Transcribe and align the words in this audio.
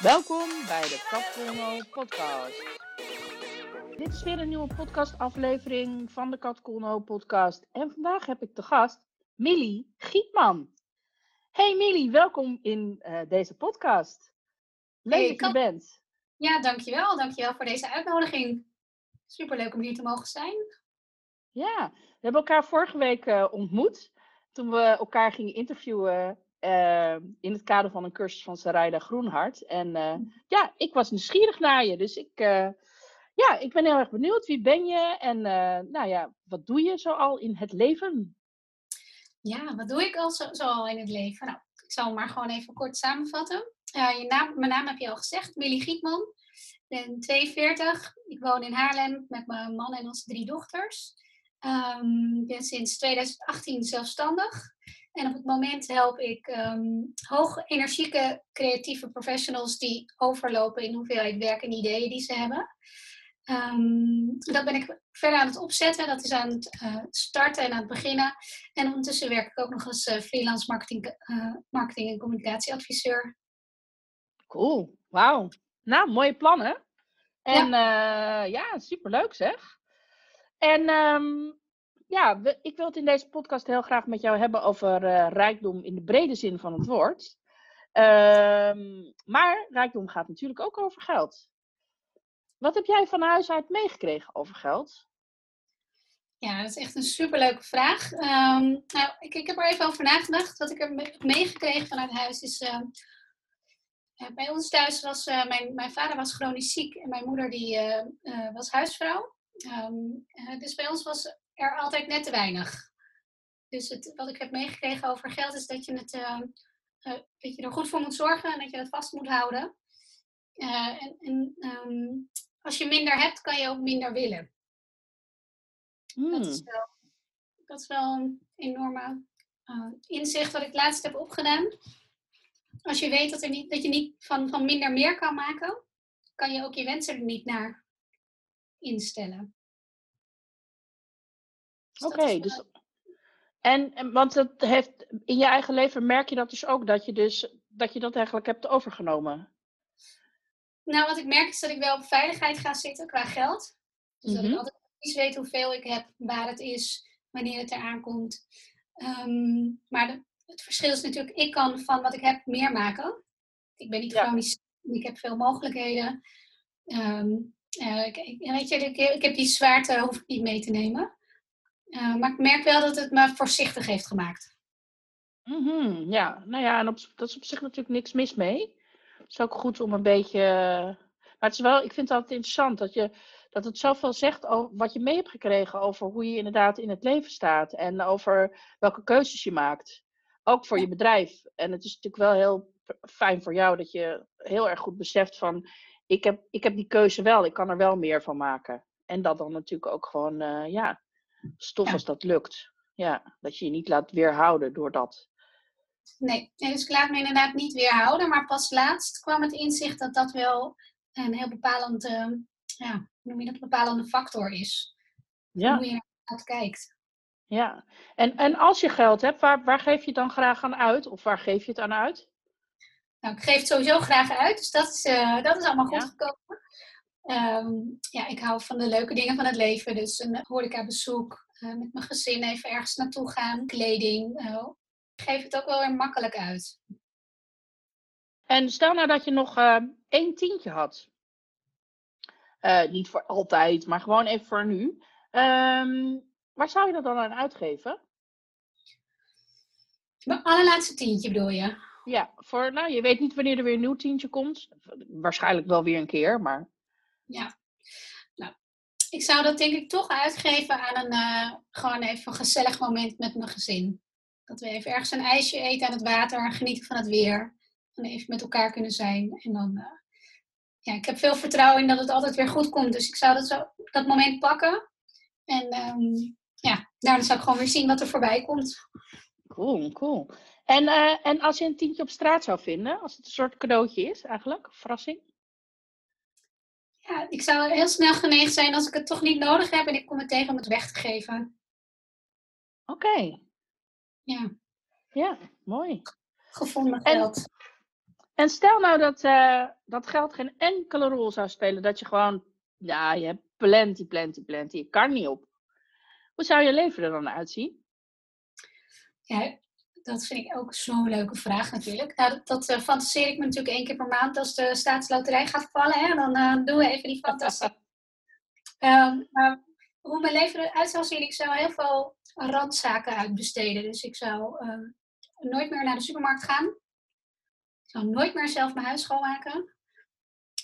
Welkom 0.00 0.48
bij 0.66 0.82
de 0.82 1.06
Kat 1.10 1.90
podcast. 1.90 2.78
Dit 3.96 4.08
is 4.08 4.22
weer 4.22 4.38
een 4.38 4.48
nieuwe 4.48 4.74
podcastaflevering 4.74 6.12
van 6.12 6.30
de 6.30 6.38
Kat 6.38 6.62
podcast. 7.04 7.66
En 7.72 7.90
vandaag 7.90 8.26
heb 8.26 8.42
ik 8.42 8.54
te 8.54 8.62
gast 8.62 9.00
Millie 9.34 9.94
Gietman. 9.96 10.70
Hey 11.50 11.76
Millie, 11.76 12.10
welkom 12.10 12.58
in 12.62 13.02
uh, 13.02 13.20
deze 13.28 13.56
podcast. 13.56 14.32
Leuk 15.02 15.38
dat 15.38 15.48
je 15.48 15.54
bent. 15.54 16.02
Ja, 16.36 16.60
dankjewel. 16.60 17.16
Dankjewel 17.16 17.54
voor 17.54 17.64
deze 17.64 17.90
uitnodiging. 17.90 18.66
Superleuk 19.26 19.74
om 19.74 19.80
hier 19.80 19.94
te 19.94 20.02
mogen 20.02 20.26
zijn. 20.26 20.56
Ja, 21.50 21.90
we 21.94 22.18
hebben 22.20 22.40
elkaar 22.40 22.64
vorige 22.64 22.98
week 22.98 23.26
uh, 23.26 23.46
ontmoet. 23.50 24.12
Toen 24.52 24.70
we 24.70 24.80
elkaar 24.80 25.32
gingen 25.32 25.54
interviewen 25.54 26.38
uh, 26.60 27.16
in 27.40 27.52
het 27.52 27.62
kader 27.62 27.90
van 27.90 28.04
een 28.04 28.12
cursus 28.12 28.42
van 28.42 28.56
Sarayda 28.56 28.98
Groenhart. 28.98 29.66
En 29.66 29.88
uh, 29.88 30.14
ja, 30.48 30.72
ik 30.76 30.94
was 30.94 31.10
nieuwsgierig 31.10 31.58
naar 31.58 31.84
je. 31.84 31.96
Dus 31.96 32.16
ik, 32.16 32.30
uh, 32.34 32.68
ja, 33.34 33.58
ik 33.58 33.72
ben 33.72 33.84
heel 33.84 33.98
erg 33.98 34.10
benieuwd. 34.10 34.46
Wie 34.46 34.60
ben 34.60 34.84
je? 34.84 35.16
En 35.18 35.40
nou 35.90 36.06
ja, 36.06 36.32
wat 36.42 36.66
doe 36.66 36.82
je 36.82 36.98
zoal 36.98 37.38
in 37.38 37.56
het 37.56 37.72
leven? 37.72 38.36
Ja, 39.40 39.74
wat 39.74 39.88
doe 39.88 40.04
ik 40.04 40.16
al 40.16 40.30
zo, 40.30 40.48
zoal 40.50 40.88
in 40.88 40.98
het 40.98 41.08
leven? 41.08 41.46
Nou, 41.46 41.58
ik 41.82 41.92
zal 41.92 42.12
maar 42.12 42.28
gewoon 42.28 42.50
even 42.50 42.74
kort 42.74 42.96
samenvatten. 42.96 43.72
je 43.92 44.24
naam, 44.28 44.58
mijn 44.58 44.70
naam 44.70 44.86
heb 44.86 44.98
je 44.98 45.10
al 45.10 45.16
gezegd, 45.16 45.56
Millie 45.56 45.82
Gietman. 45.82 46.20
Ik 46.88 47.06
ben 47.06 47.20
42. 47.20 48.14
Ik 48.26 48.40
woon 48.40 48.62
in 48.62 48.72
Haarlem 48.72 49.26
met 49.28 49.46
mijn 49.46 49.74
man 49.74 49.94
en 49.94 50.06
onze 50.06 50.24
drie 50.24 50.44
dochters. 50.44 51.14
Um, 51.66 52.36
ik 52.40 52.46
ben 52.46 52.62
sinds 52.62 52.98
2018 52.98 53.82
zelfstandig. 53.82 54.72
En 55.20 55.26
op 55.26 55.34
het 55.34 55.44
moment 55.44 55.88
help 55.88 56.18
ik 56.18 56.46
um, 56.46 57.12
hoog 57.28 57.56
energieke 57.66 58.42
creatieve 58.52 59.10
professionals 59.10 59.78
die 59.78 60.12
overlopen 60.16 60.82
in 60.82 60.94
hoeveelheid 60.94 61.36
werk 61.36 61.62
en 61.62 61.72
ideeën 61.72 62.10
die 62.10 62.20
ze 62.20 62.34
hebben. 62.34 62.76
Um, 63.50 64.36
dat 64.38 64.64
ben 64.64 64.74
ik 64.74 65.00
verder 65.12 65.38
aan 65.38 65.46
het 65.46 65.58
opzetten. 65.58 66.06
Dat 66.06 66.24
is 66.24 66.32
aan 66.32 66.50
het 66.50 66.78
uh, 66.82 67.04
starten 67.10 67.64
en 67.64 67.72
aan 67.72 67.78
het 67.78 67.86
beginnen. 67.86 68.34
En 68.72 68.86
ondertussen 68.86 69.28
werk 69.28 69.46
ik 69.46 69.58
ook 69.58 69.70
nog 69.70 69.86
als 69.86 70.06
uh, 70.06 70.20
freelance 70.20 70.64
marketing, 70.72 71.14
uh, 71.30 71.54
marketing 71.68 72.10
en 72.10 72.18
communicatieadviseur. 72.18 73.36
Cool, 74.46 74.96
wauw. 75.08 75.48
Nou, 75.82 76.10
mooie 76.10 76.36
plannen. 76.36 76.84
En 77.42 77.68
ja, 77.68 78.42
ja 78.42 78.78
superleuk 78.78 79.34
zeg. 79.34 79.78
En 80.58 80.88
um, 80.88 81.59
ja, 82.10 82.40
ik 82.62 82.76
wil 82.76 82.86
het 82.86 82.96
in 82.96 83.04
deze 83.04 83.28
podcast 83.28 83.66
heel 83.66 83.82
graag 83.82 84.06
met 84.06 84.20
jou 84.20 84.38
hebben 84.38 84.62
over 84.62 85.04
uh, 85.04 85.28
rijkdom 85.28 85.84
in 85.84 85.94
de 85.94 86.02
brede 86.02 86.34
zin 86.34 86.58
van 86.58 86.72
het 86.72 86.86
woord. 86.86 87.38
Um, 87.92 89.14
maar 89.24 89.66
rijkdom 89.68 90.08
gaat 90.08 90.28
natuurlijk 90.28 90.60
ook 90.60 90.78
over 90.78 91.02
geld. 91.02 91.48
Wat 92.58 92.74
heb 92.74 92.84
jij 92.84 93.06
van 93.06 93.22
huis 93.22 93.50
uit 93.50 93.68
meegekregen 93.68 94.34
over 94.34 94.54
geld? 94.54 95.08
Ja, 96.38 96.62
dat 96.62 96.70
is 96.70 96.76
echt 96.76 96.96
een 96.96 97.02
superleuke 97.02 97.62
vraag. 97.62 98.12
Um, 98.12 98.84
nou, 98.86 99.10
ik, 99.18 99.34
ik, 99.34 99.46
heb 99.46 99.56
er 99.56 99.70
even 99.70 99.86
over 99.86 100.04
nagedacht. 100.04 100.58
Wat 100.58 100.70
ik 100.70 100.78
heb 100.78 101.22
meegekregen 101.22 101.86
vanuit 101.86 102.10
huis 102.10 102.40
is... 102.40 102.60
Uh, 102.60 102.80
bij 104.34 104.50
ons 104.50 104.68
thuis 104.68 105.02
was 105.02 105.26
uh, 105.26 105.46
mijn, 105.46 105.74
mijn 105.74 105.92
vader 105.92 106.16
was 106.16 106.34
chronisch 106.34 106.72
ziek 106.72 106.94
en 106.94 107.08
mijn 107.08 107.24
moeder 107.24 107.50
die, 107.50 107.78
was 108.52 108.70
huisvrouw. 108.70 109.34
Dus 110.58 110.74
bij 110.74 110.88
ons 110.88 111.02
was 111.02 111.38
er 111.60 111.78
altijd 111.78 112.06
net 112.06 112.24
te 112.24 112.30
weinig. 112.30 112.90
Dus 113.68 113.88
het, 113.88 114.12
wat 114.14 114.28
ik 114.28 114.36
heb 114.36 114.50
meegekregen 114.50 115.08
over 115.08 115.30
geld 115.30 115.54
is 115.54 115.66
dat 115.66 115.84
je, 115.84 115.92
het, 115.92 116.12
uh, 116.12 116.40
uh, 117.02 117.12
dat 117.38 117.54
je 117.54 117.62
er 117.62 117.72
goed 117.72 117.88
voor 117.88 118.00
moet 118.00 118.14
zorgen 118.14 118.52
en 118.52 118.58
dat 118.58 118.70
je 118.70 118.78
het 118.78 118.88
vast 118.88 119.12
moet 119.12 119.28
houden. 119.28 119.76
Uh, 120.56 121.02
en, 121.02 121.16
en 121.18 121.56
um, 121.58 122.30
als 122.60 122.78
je 122.78 122.86
minder 122.86 123.18
hebt, 123.18 123.40
kan 123.40 123.60
je 123.60 123.68
ook 123.68 123.80
minder 123.80 124.12
willen. 124.12 124.52
Dat, 126.14 126.46
is 126.46 126.60
hmm. 126.60 126.64
wel, 126.64 126.88
dat 127.66 127.80
is 127.80 127.86
wel 127.86 128.14
een 128.14 128.46
enorme 128.56 129.22
inzicht 130.06 130.52
wat 130.52 130.62
ik 130.62 130.74
laatst 130.74 131.02
heb 131.02 131.14
opgedaan. 131.14 131.78
Als 132.82 132.98
je 132.98 133.08
weet 133.08 133.30
dat, 133.30 133.42
er 133.42 133.48
niet, 133.48 133.70
dat 133.70 133.82
je 133.82 133.88
niet 133.88 134.24
van, 134.24 134.48
van 134.48 134.64
minder 134.64 134.92
meer 134.92 135.18
kan 135.18 135.34
maken, 135.34 135.82
kan 136.34 136.52
je 136.52 136.64
ook 136.64 136.74
je 136.74 136.84
wensen 136.84 137.14
er 137.14 137.20
niet 137.20 137.44
naar 137.44 137.84
instellen. 138.78 139.54
Dus 142.00 142.12
Oké, 142.12 142.38
dus. 142.38 142.62
En, 143.60 144.12
want 144.12 144.34
het 144.34 144.60
heeft, 144.60 145.06
in 145.24 145.38
je 145.38 145.44
eigen 145.44 145.74
leven 145.74 146.06
merk 146.06 146.28
je 146.28 146.34
dat 146.34 146.50
dus 146.50 146.66
ook, 146.66 146.86
dat 146.86 147.04
je, 147.04 147.12
dus, 147.12 147.54
dat, 147.68 147.92
je 147.92 148.00
dat 148.00 148.16
eigenlijk 148.16 148.46
hebt 148.46 148.66
overgenomen? 148.66 149.52
Nou, 150.84 151.06
wat 151.06 151.18
ik 151.18 151.26
merk 151.26 151.48
is 151.48 151.60
dat 151.60 151.70
ik 151.70 151.78
wel 151.78 151.96
op 151.96 152.04
veiligheid 152.04 152.58
ga 152.58 152.74
zitten 152.74 153.06
qua 153.06 153.24
geld. 153.24 153.76
Dus 154.18 154.32
dat 154.32 154.42
ik 154.42 154.48
mhm. 154.48 154.58
altijd 154.58 154.78
precies 154.98 155.16
weet 155.16 155.36
hoeveel 155.36 155.72
ik 155.72 155.84
heb, 155.84 156.06
waar 156.16 156.48
het 156.48 156.60
is, 156.60 157.06
wanneer 157.30 157.58
het 157.58 157.70
eraan 157.70 158.00
komt. 158.00 158.46
Um, 158.94 159.82
maar 159.88 160.06
de, 160.06 160.22
het 160.46 160.62
verschil 160.62 160.92
is 160.92 161.02
natuurlijk, 161.02 161.36
ik 161.36 161.52
kan 161.52 161.80
van 161.80 162.02
wat 162.02 162.14
ik 162.14 162.20
heb 162.20 162.46
meer 162.46 162.72
maken. 162.72 163.24
Ik 163.76 163.90
ben 163.90 164.00
niet 164.00 164.12
ja. 164.12 164.22
chronisch, 164.22 164.58
ik 164.82 165.02
heb 165.02 165.18
veel 165.18 165.36
mogelijkheden. 165.36 166.20
Um, 166.84 167.54
uh, 167.80 168.06
ik, 168.06 168.14
weet 168.38 168.68
je, 168.68 168.76
ik, 168.76 168.96
ik, 168.96 169.22
heb 169.22 169.34
die 169.34 169.46
zwaarte 169.46 170.00
hoef 170.00 170.16
ik 170.16 170.26
niet 170.26 170.42
mee 170.42 170.60
te 170.60 170.70
nemen. 170.70 171.18
Uh, 171.90 172.14
maar 172.14 172.30
ik 172.30 172.38
merk 172.38 172.64
wel 172.64 172.80
dat 172.80 172.96
het 172.96 173.10
me 173.10 173.32
voorzichtig 173.34 173.86
heeft 173.86 174.06
gemaakt. 174.06 174.58
Mm 175.44 175.66
-hmm, 175.66 176.12
ja, 176.12 176.42
nou 176.46 176.64
ja, 176.64 176.78
en 176.78 176.88
op, 176.88 176.98
dat 177.14 177.28
is 177.28 177.36
op 177.36 177.44
zich 177.44 177.60
natuurlijk 177.60 177.94
niks 177.94 178.12
mis 178.12 178.34
mee. 178.34 178.74
Het 179.18 179.30
is 179.30 179.40
ook 179.40 179.54
goed 179.54 179.80
om 179.80 179.92
een 179.92 180.02
beetje. 180.02 180.40
Maar 181.38 181.50
het 181.50 181.52
is 181.52 181.60
wel, 181.60 181.82
ik 181.82 181.92
vind 181.92 182.08
het 182.08 182.16
altijd 182.16 182.30
interessant 182.30 182.78
dat, 182.78 182.94
je, 182.94 183.10
dat 183.50 183.64
het 183.64 183.78
zoveel 183.78 184.12
zegt 184.12 184.46
over 184.46 184.76
wat 184.76 184.92
je 184.92 185.00
mee 185.00 185.14
hebt 185.14 185.28
gekregen 185.28 185.80
over 185.80 186.06
hoe 186.06 186.30
je 186.30 186.36
inderdaad 186.36 186.78
in 186.78 186.88
het 186.88 187.02
leven 187.02 187.30
staat 187.30 187.72
en 187.72 188.00
over 188.00 188.58
welke 188.78 189.04
keuzes 189.04 189.42
je 189.42 189.52
maakt. 189.52 190.02
Ook 190.42 190.66
voor 190.66 190.78
je 190.78 190.88
bedrijf. 190.88 191.42
En 191.54 191.72
het 191.72 191.84
is 191.84 191.94
natuurlijk 191.94 192.22
wel 192.22 192.32
heel 192.32 192.72
fijn 193.00 193.42
voor 193.42 193.54
jou 193.54 193.76
dat 193.76 193.90
je 193.90 194.26
heel 194.36 194.68
erg 194.68 194.80
goed 194.80 194.96
beseft 194.96 195.38
van 195.38 195.68
ik 196.06 196.24
heb, 196.24 196.42
ik 196.50 196.62
heb 196.62 196.76
die 196.76 196.86
keuze 196.86 197.22
wel, 197.22 197.44
ik 197.44 197.52
kan 197.52 197.68
er 197.68 197.76
wel 197.76 197.96
meer 197.96 198.22
van 198.22 198.36
maken. 198.36 198.84
En 199.04 199.22
dat 199.22 199.38
dan 199.38 199.52
natuurlijk 199.52 199.92
ook 199.92 200.06
gewoon, 200.06 200.42
uh, 200.42 200.72
ja, 200.72 201.02
stof 201.56 201.92
als 201.92 202.04
dat 202.04 202.22
lukt. 202.22 202.72
Ja, 202.94 203.36
dat 203.40 203.58
je 203.58 203.64
je 203.64 203.70
niet 203.70 203.88
laat 203.88 204.10
weerhouden 204.10 204.72
door 204.72 204.90
dat. 204.90 205.28
Nee, 206.18 206.52
dus 206.56 206.82
ik 206.82 206.88
laat 206.88 207.10
me 207.10 207.18
inderdaad 207.18 207.54
niet 207.54 207.72
weerhouden. 207.72 208.28
Maar 208.28 208.46
pas 208.46 208.70
laatst 208.70 209.20
kwam 209.20 209.42
het 209.42 209.52
inzicht 209.52 209.98
dat 209.98 210.14
dat 210.14 210.30
wel 210.30 210.76
een 211.12 211.34
heel 211.34 211.48
bepalende, 211.48 212.42
ja, 212.64 212.92
hoe 212.92 213.08
noem 213.22 213.40
je 213.40 213.50
dat, 213.50 213.60
bepalende 213.60 214.04
factor 214.04 214.50
is. 214.52 214.96
Ja. 215.50 215.76
Hoe 215.76 215.86
je 215.86 216.02
naar 216.24 216.44
kijkt. 216.44 216.94
Ja, 217.46 217.84
en, 218.14 218.36
en 218.36 218.54
als 218.54 218.80
je 218.80 218.88
geld 218.88 219.20
hebt, 219.20 219.40
waar, 219.40 219.64
waar 219.64 219.78
geef 219.80 220.00
je 220.00 220.06
het 220.06 220.14
dan 220.14 220.30
graag 220.30 220.62
aan 220.62 220.76
uit? 220.76 221.06
Of 221.06 221.22
waar 221.22 221.38
geef 221.38 221.64
je 221.64 221.70
het 221.70 221.80
aan 221.80 221.92
uit? 221.92 222.28
Nou, 223.20 223.34
ik 223.36 223.42
geef 223.42 223.56
het 223.56 223.66
sowieso 223.66 223.98
graag 223.98 224.30
uit, 224.30 224.56
dus 224.56 224.70
dat 224.70 224.88
is, 224.88 225.04
uh, 225.04 225.42
dat 225.42 225.56
is 225.56 225.64
allemaal 225.64 225.86
goed 225.86 226.04
gekomen. 226.04 226.60
Um, 227.24 227.98
ja, 228.10 228.26
ik 228.26 228.40
hou 228.40 228.62
van 228.62 228.78
de 228.78 228.86
leuke 228.86 229.14
dingen 229.14 229.36
van 229.36 229.44
het 229.44 229.56
leven. 229.56 229.94
Dus 229.94 230.18
een 230.18 230.40
horecabezoek, 230.42 231.46
uh, 231.60 231.74
met 231.74 231.92
mijn 231.92 232.06
gezin 232.06 232.42
even 232.42 232.70
ergens 232.70 232.96
naartoe 232.96 233.30
gaan, 233.30 233.66
kleding. 233.66 234.40
Uh, 234.40 234.68
ik 235.14 235.24
geef 235.24 235.42
het 235.42 235.56
ook 235.56 235.64
wel 235.64 235.78
weer 235.78 235.94
makkelijk 235.94 236.36
uit. 236.36 236.80
En 238.44 238.70
stel 238.70 238.94
nou 238.94 239.06
dat 239.06 239.24
je 239.24 239.30
nog 239.30 239.58
uh, 239.58 239.76
één 240.08 240.34
tientje 240.34 240.70
had. 240.70 241.08
niet 242.90 243.08
voor 243.08 243.26
altijd, 243.26 243.86
maar 243.86 244.00
gewoon 244.00 244.26
even 244.26 244.46
voor 244.46 244.66
nu. 244.66 245.02
Um, 245.30 246.30
waar 246.52 246.68
zou 246.68 246.86
je 246.86 246.92
dat 246.92 247.04
dan 247.04 247.18
aan 247.18 247.34
uitgeven? 247.34 248.00
Mijn 250.24 250.42
allerlaatste 250.42 250.94
tientje 250.94 251.32
bedoel 251.32 251.48
je? 251.48 251.76
Ja, 252.04 252.32
voor, 252.36 252.72
nou, 252.72 252.92
je 252.92 253.02
weet 253.02 253.20
niet 253.20 253.34
wanneer 253.34 253.58
er 253.58 253.64
weer 253.64 253.74
een 253.74 253.80
nieuw 253.80 253.96
tientje 253.96 254.28
komt. 254.28 254.68
Waarschijnlijk 255.08 255.66
wel 255.66 255.84
weer 255.84 255.98
een 255.98 256.06
keer, 256.06 256.40
maar 256.40 256.68
ja. 257.30 257.58
Nou, 258.34 258.52
ik 259.10 259.22
zou 259.22 259.42
dat 259.42 259.58
denk 259.58 259.72
ik 259.72 259.88
toch 259.88 260.08
uitgeven 260.08 260.80
aan 260.80 261.04
een 261.04 261.12
uh, 261.12 261.54
gewoon 261.70 262.02
even 262.02 262.32
een 262.32 262.38
gezellig 262.38 262.78
moment 262.78 263.18
met 263.18 263.34
mijn 263.34 263.48
gezin. 263.48 264.02
Dat 264.44 264.60
we 264.60 264.68
even 264.68 264.90
ergens 264.90 265.10
een 265.10 265.24
ijsje 265.24 265.60
eten 265.60 265.86
aan 265.86 265.92
het 265.92 266.02
water, 266.02 266.52
genieten 266.52 266.84
van 266.84 266.96
het 266.96 267.06
weer. 267.06 267.58
En 267.94 268.04
even 268.04 268.26
met 268.28 268.40
elkaar 268.40 268.72
kunnen 268.72 268.90
zijn. 268.90 269.40
En 269.42 269.52
dan, 269.52 269.70
uh, 269.74 269.84
ja, 270.80 270.94
ik 270.94 271.04
heb 271.04 271.18
veel 271.18 271.34
vertrouwen 271.34 271.82
in 271.82 271.88
dat 271.88 271.98
het 271.98 272.10
altijd 272.10 272.34
weer 272.34 272.48
goed 272.48 272.68
komt. 272.68 272.92
Dus 272.92 273.08
ik 273.08 273.16
zou 273.16 273.34
dat, 273.34 273.46
zo, 273.46 273.64
dat 273.90 274.06
moment 274.06 274.38
pakken. 274.38 274.88
En 275.44 275.88
um, 275.88 276.36
ja, 276.54 276.90
daarna 276.98 277.22
zou 277.22 277.38
ik 277.38 277.44
gewoon 277.44 277.58
weer 277.58 277.68
zien 277.68 277.86
wat 277.86 278.00
er 278.00 278.06
voorbij 278.06 278.44
komt. 278.44 278.88
Cool, 279.48 279.92
cool. 279.92 280.30
En, 280.64 280.82
uh, 280.82 281.26
en 281.26 281.40
als 281.40 281.58
je 281.58 281.64
een 281.64 281.76
tientje 281.76 282.02
op 282.02 282.10
straat 282.10 282.44
zou 282.44 282.60
vinden, 282.60 283.00
als 283.00 283.16
het 283.16 283.26
een 283.26 283.32
soort 283.32 283.56
cadeautje 283.56 284.10
is 284.10 284.22
eigenlijk, 284.22 284.68
verrassing? 284.70 285.20
Ja, 287.10 287.26
ik 287.28 287.42
zou 287.42 287.72
heel 287.72 287.88
snel 287.88 288.14
geneigd 288.14 288.52
zijn 288.52 288.74
als 288.74 288.86
ik 288.86 288.94
het 288.94 289.06
toch 289.06 289.22
niet 289.22 289.38
nodig 289.38 289.70
heb 289.70 289.86
en 289.86 289.94
ik 289.94 290.06
kom 290.06 290.18
het 290.18 290.28
tegen 290.28 290.48
om 290.48 290.56
het 290.56 290.66
weg 290.66 290.92
te 290.92 290.98
geven. 290.98 291.58
Oké. 292.84 293.38
Ja. 294.22 294.50
Ja, 295.12 295.38
mooi. 295.64 296.02
Gevonden 296.50 297.00
geld. 297.02 297.48
En 298.34 298.48
stel 298.48 298.80
nou 298.80 298.98
dat 298.98 299.24
uh, 299.24 299.68
dat 299.84 300.06
geld 300.06 300.34
geen 300.34 300.54
enkele 300.58 301.08
rol 301.08 301.30
zou 301.30 301.48
spelen. 301.48 301.82
Dat 301.82 301.98
je 301.98 302.04
gewoon, 302.04 302.44
ja, 302.76 303.12
je 303.12 303.26
hebt 303.26 303.42
plenty, 303.56 304.06
plenty, 304.06 304.44
plenty. 304.44 304.76
Je 304.76 304.88
kan 304.88 305.12
niet 305.12 305.26
op. 305.26 305.44
Hoe 306.34 306.44
zou 306.44 306.62
je 306.62 306.72
leven 306.72 307.02
er 307.02 307.10
dan 307.10 307.28
uitzien? 307.28 307.84
Ja, 309.20 309.58
dat 310.02 310.26
vind 310.26 310.44
ik 310.44 310.56
ook 310.56 310.74
zo'n 310.74 311.08
leuke 311.08 311.34
vraag 311.34 311.72
natuurlijk. 311.72 312.16
Nou, 312.16 312.30
dat, 312.30 312.46
dat 312.46 312.68
uh, 312.68 312.78
fantaseer 312.78 313.26
ik 313.26 313.38
me 313.38 313.44
natuurlijk 313.44 313.74
één 313.74 313.84
keer 313.84 313.96
per 313.96 314.06
maand 314.06 314.36
als 314.36 314.54
de 314.54 314.74
staatsloterij 314.74 315.46
gaat 315.46 315.68
vallen. 315.72 315.98
Hè? 315.98 316.14
Dan 316.14 316.36
uh, 316.36 316.64
doen 316.64 316.78
we 316.78 316.88
even 316.88 317.08
die 317.08 317.18
fantasie. 317.18 317.76
um, 318.78 319.28
maar 319.30 319.64
hoe 320.00 320.20
mijn 320.20 320.32
leven 320.32 320.60
eruit 320.60 320.90
zou 320.90 321.04
zien, 321.04 321.22
ik 321.22 321.34
zou 321.34 321.56
heel 321.56 321.70
veel 321.70 322.16
randzaken 322.34 323.16
uitbesteden. 323.16 323.82
Dus 323.82 324.02
ik 324.02 324.16
zou 324.16 324.64
uh, 324.64 325.50
nooit 325.50 325.70
meer 325.70 325.84
naar 325.84 325.96
de 325.96 326.02
supermarkt 326.02 326.42
gaan. 326.42 326.66
Ik 327.82 327.90
zou 327.90 328.06
nooit 328.06 328.34
meer 328.34 328.48
zelf 328.48 328.74
mijn 328.74 328.86
huis 328.86 329.02
schoonmaken. 329.02 329.74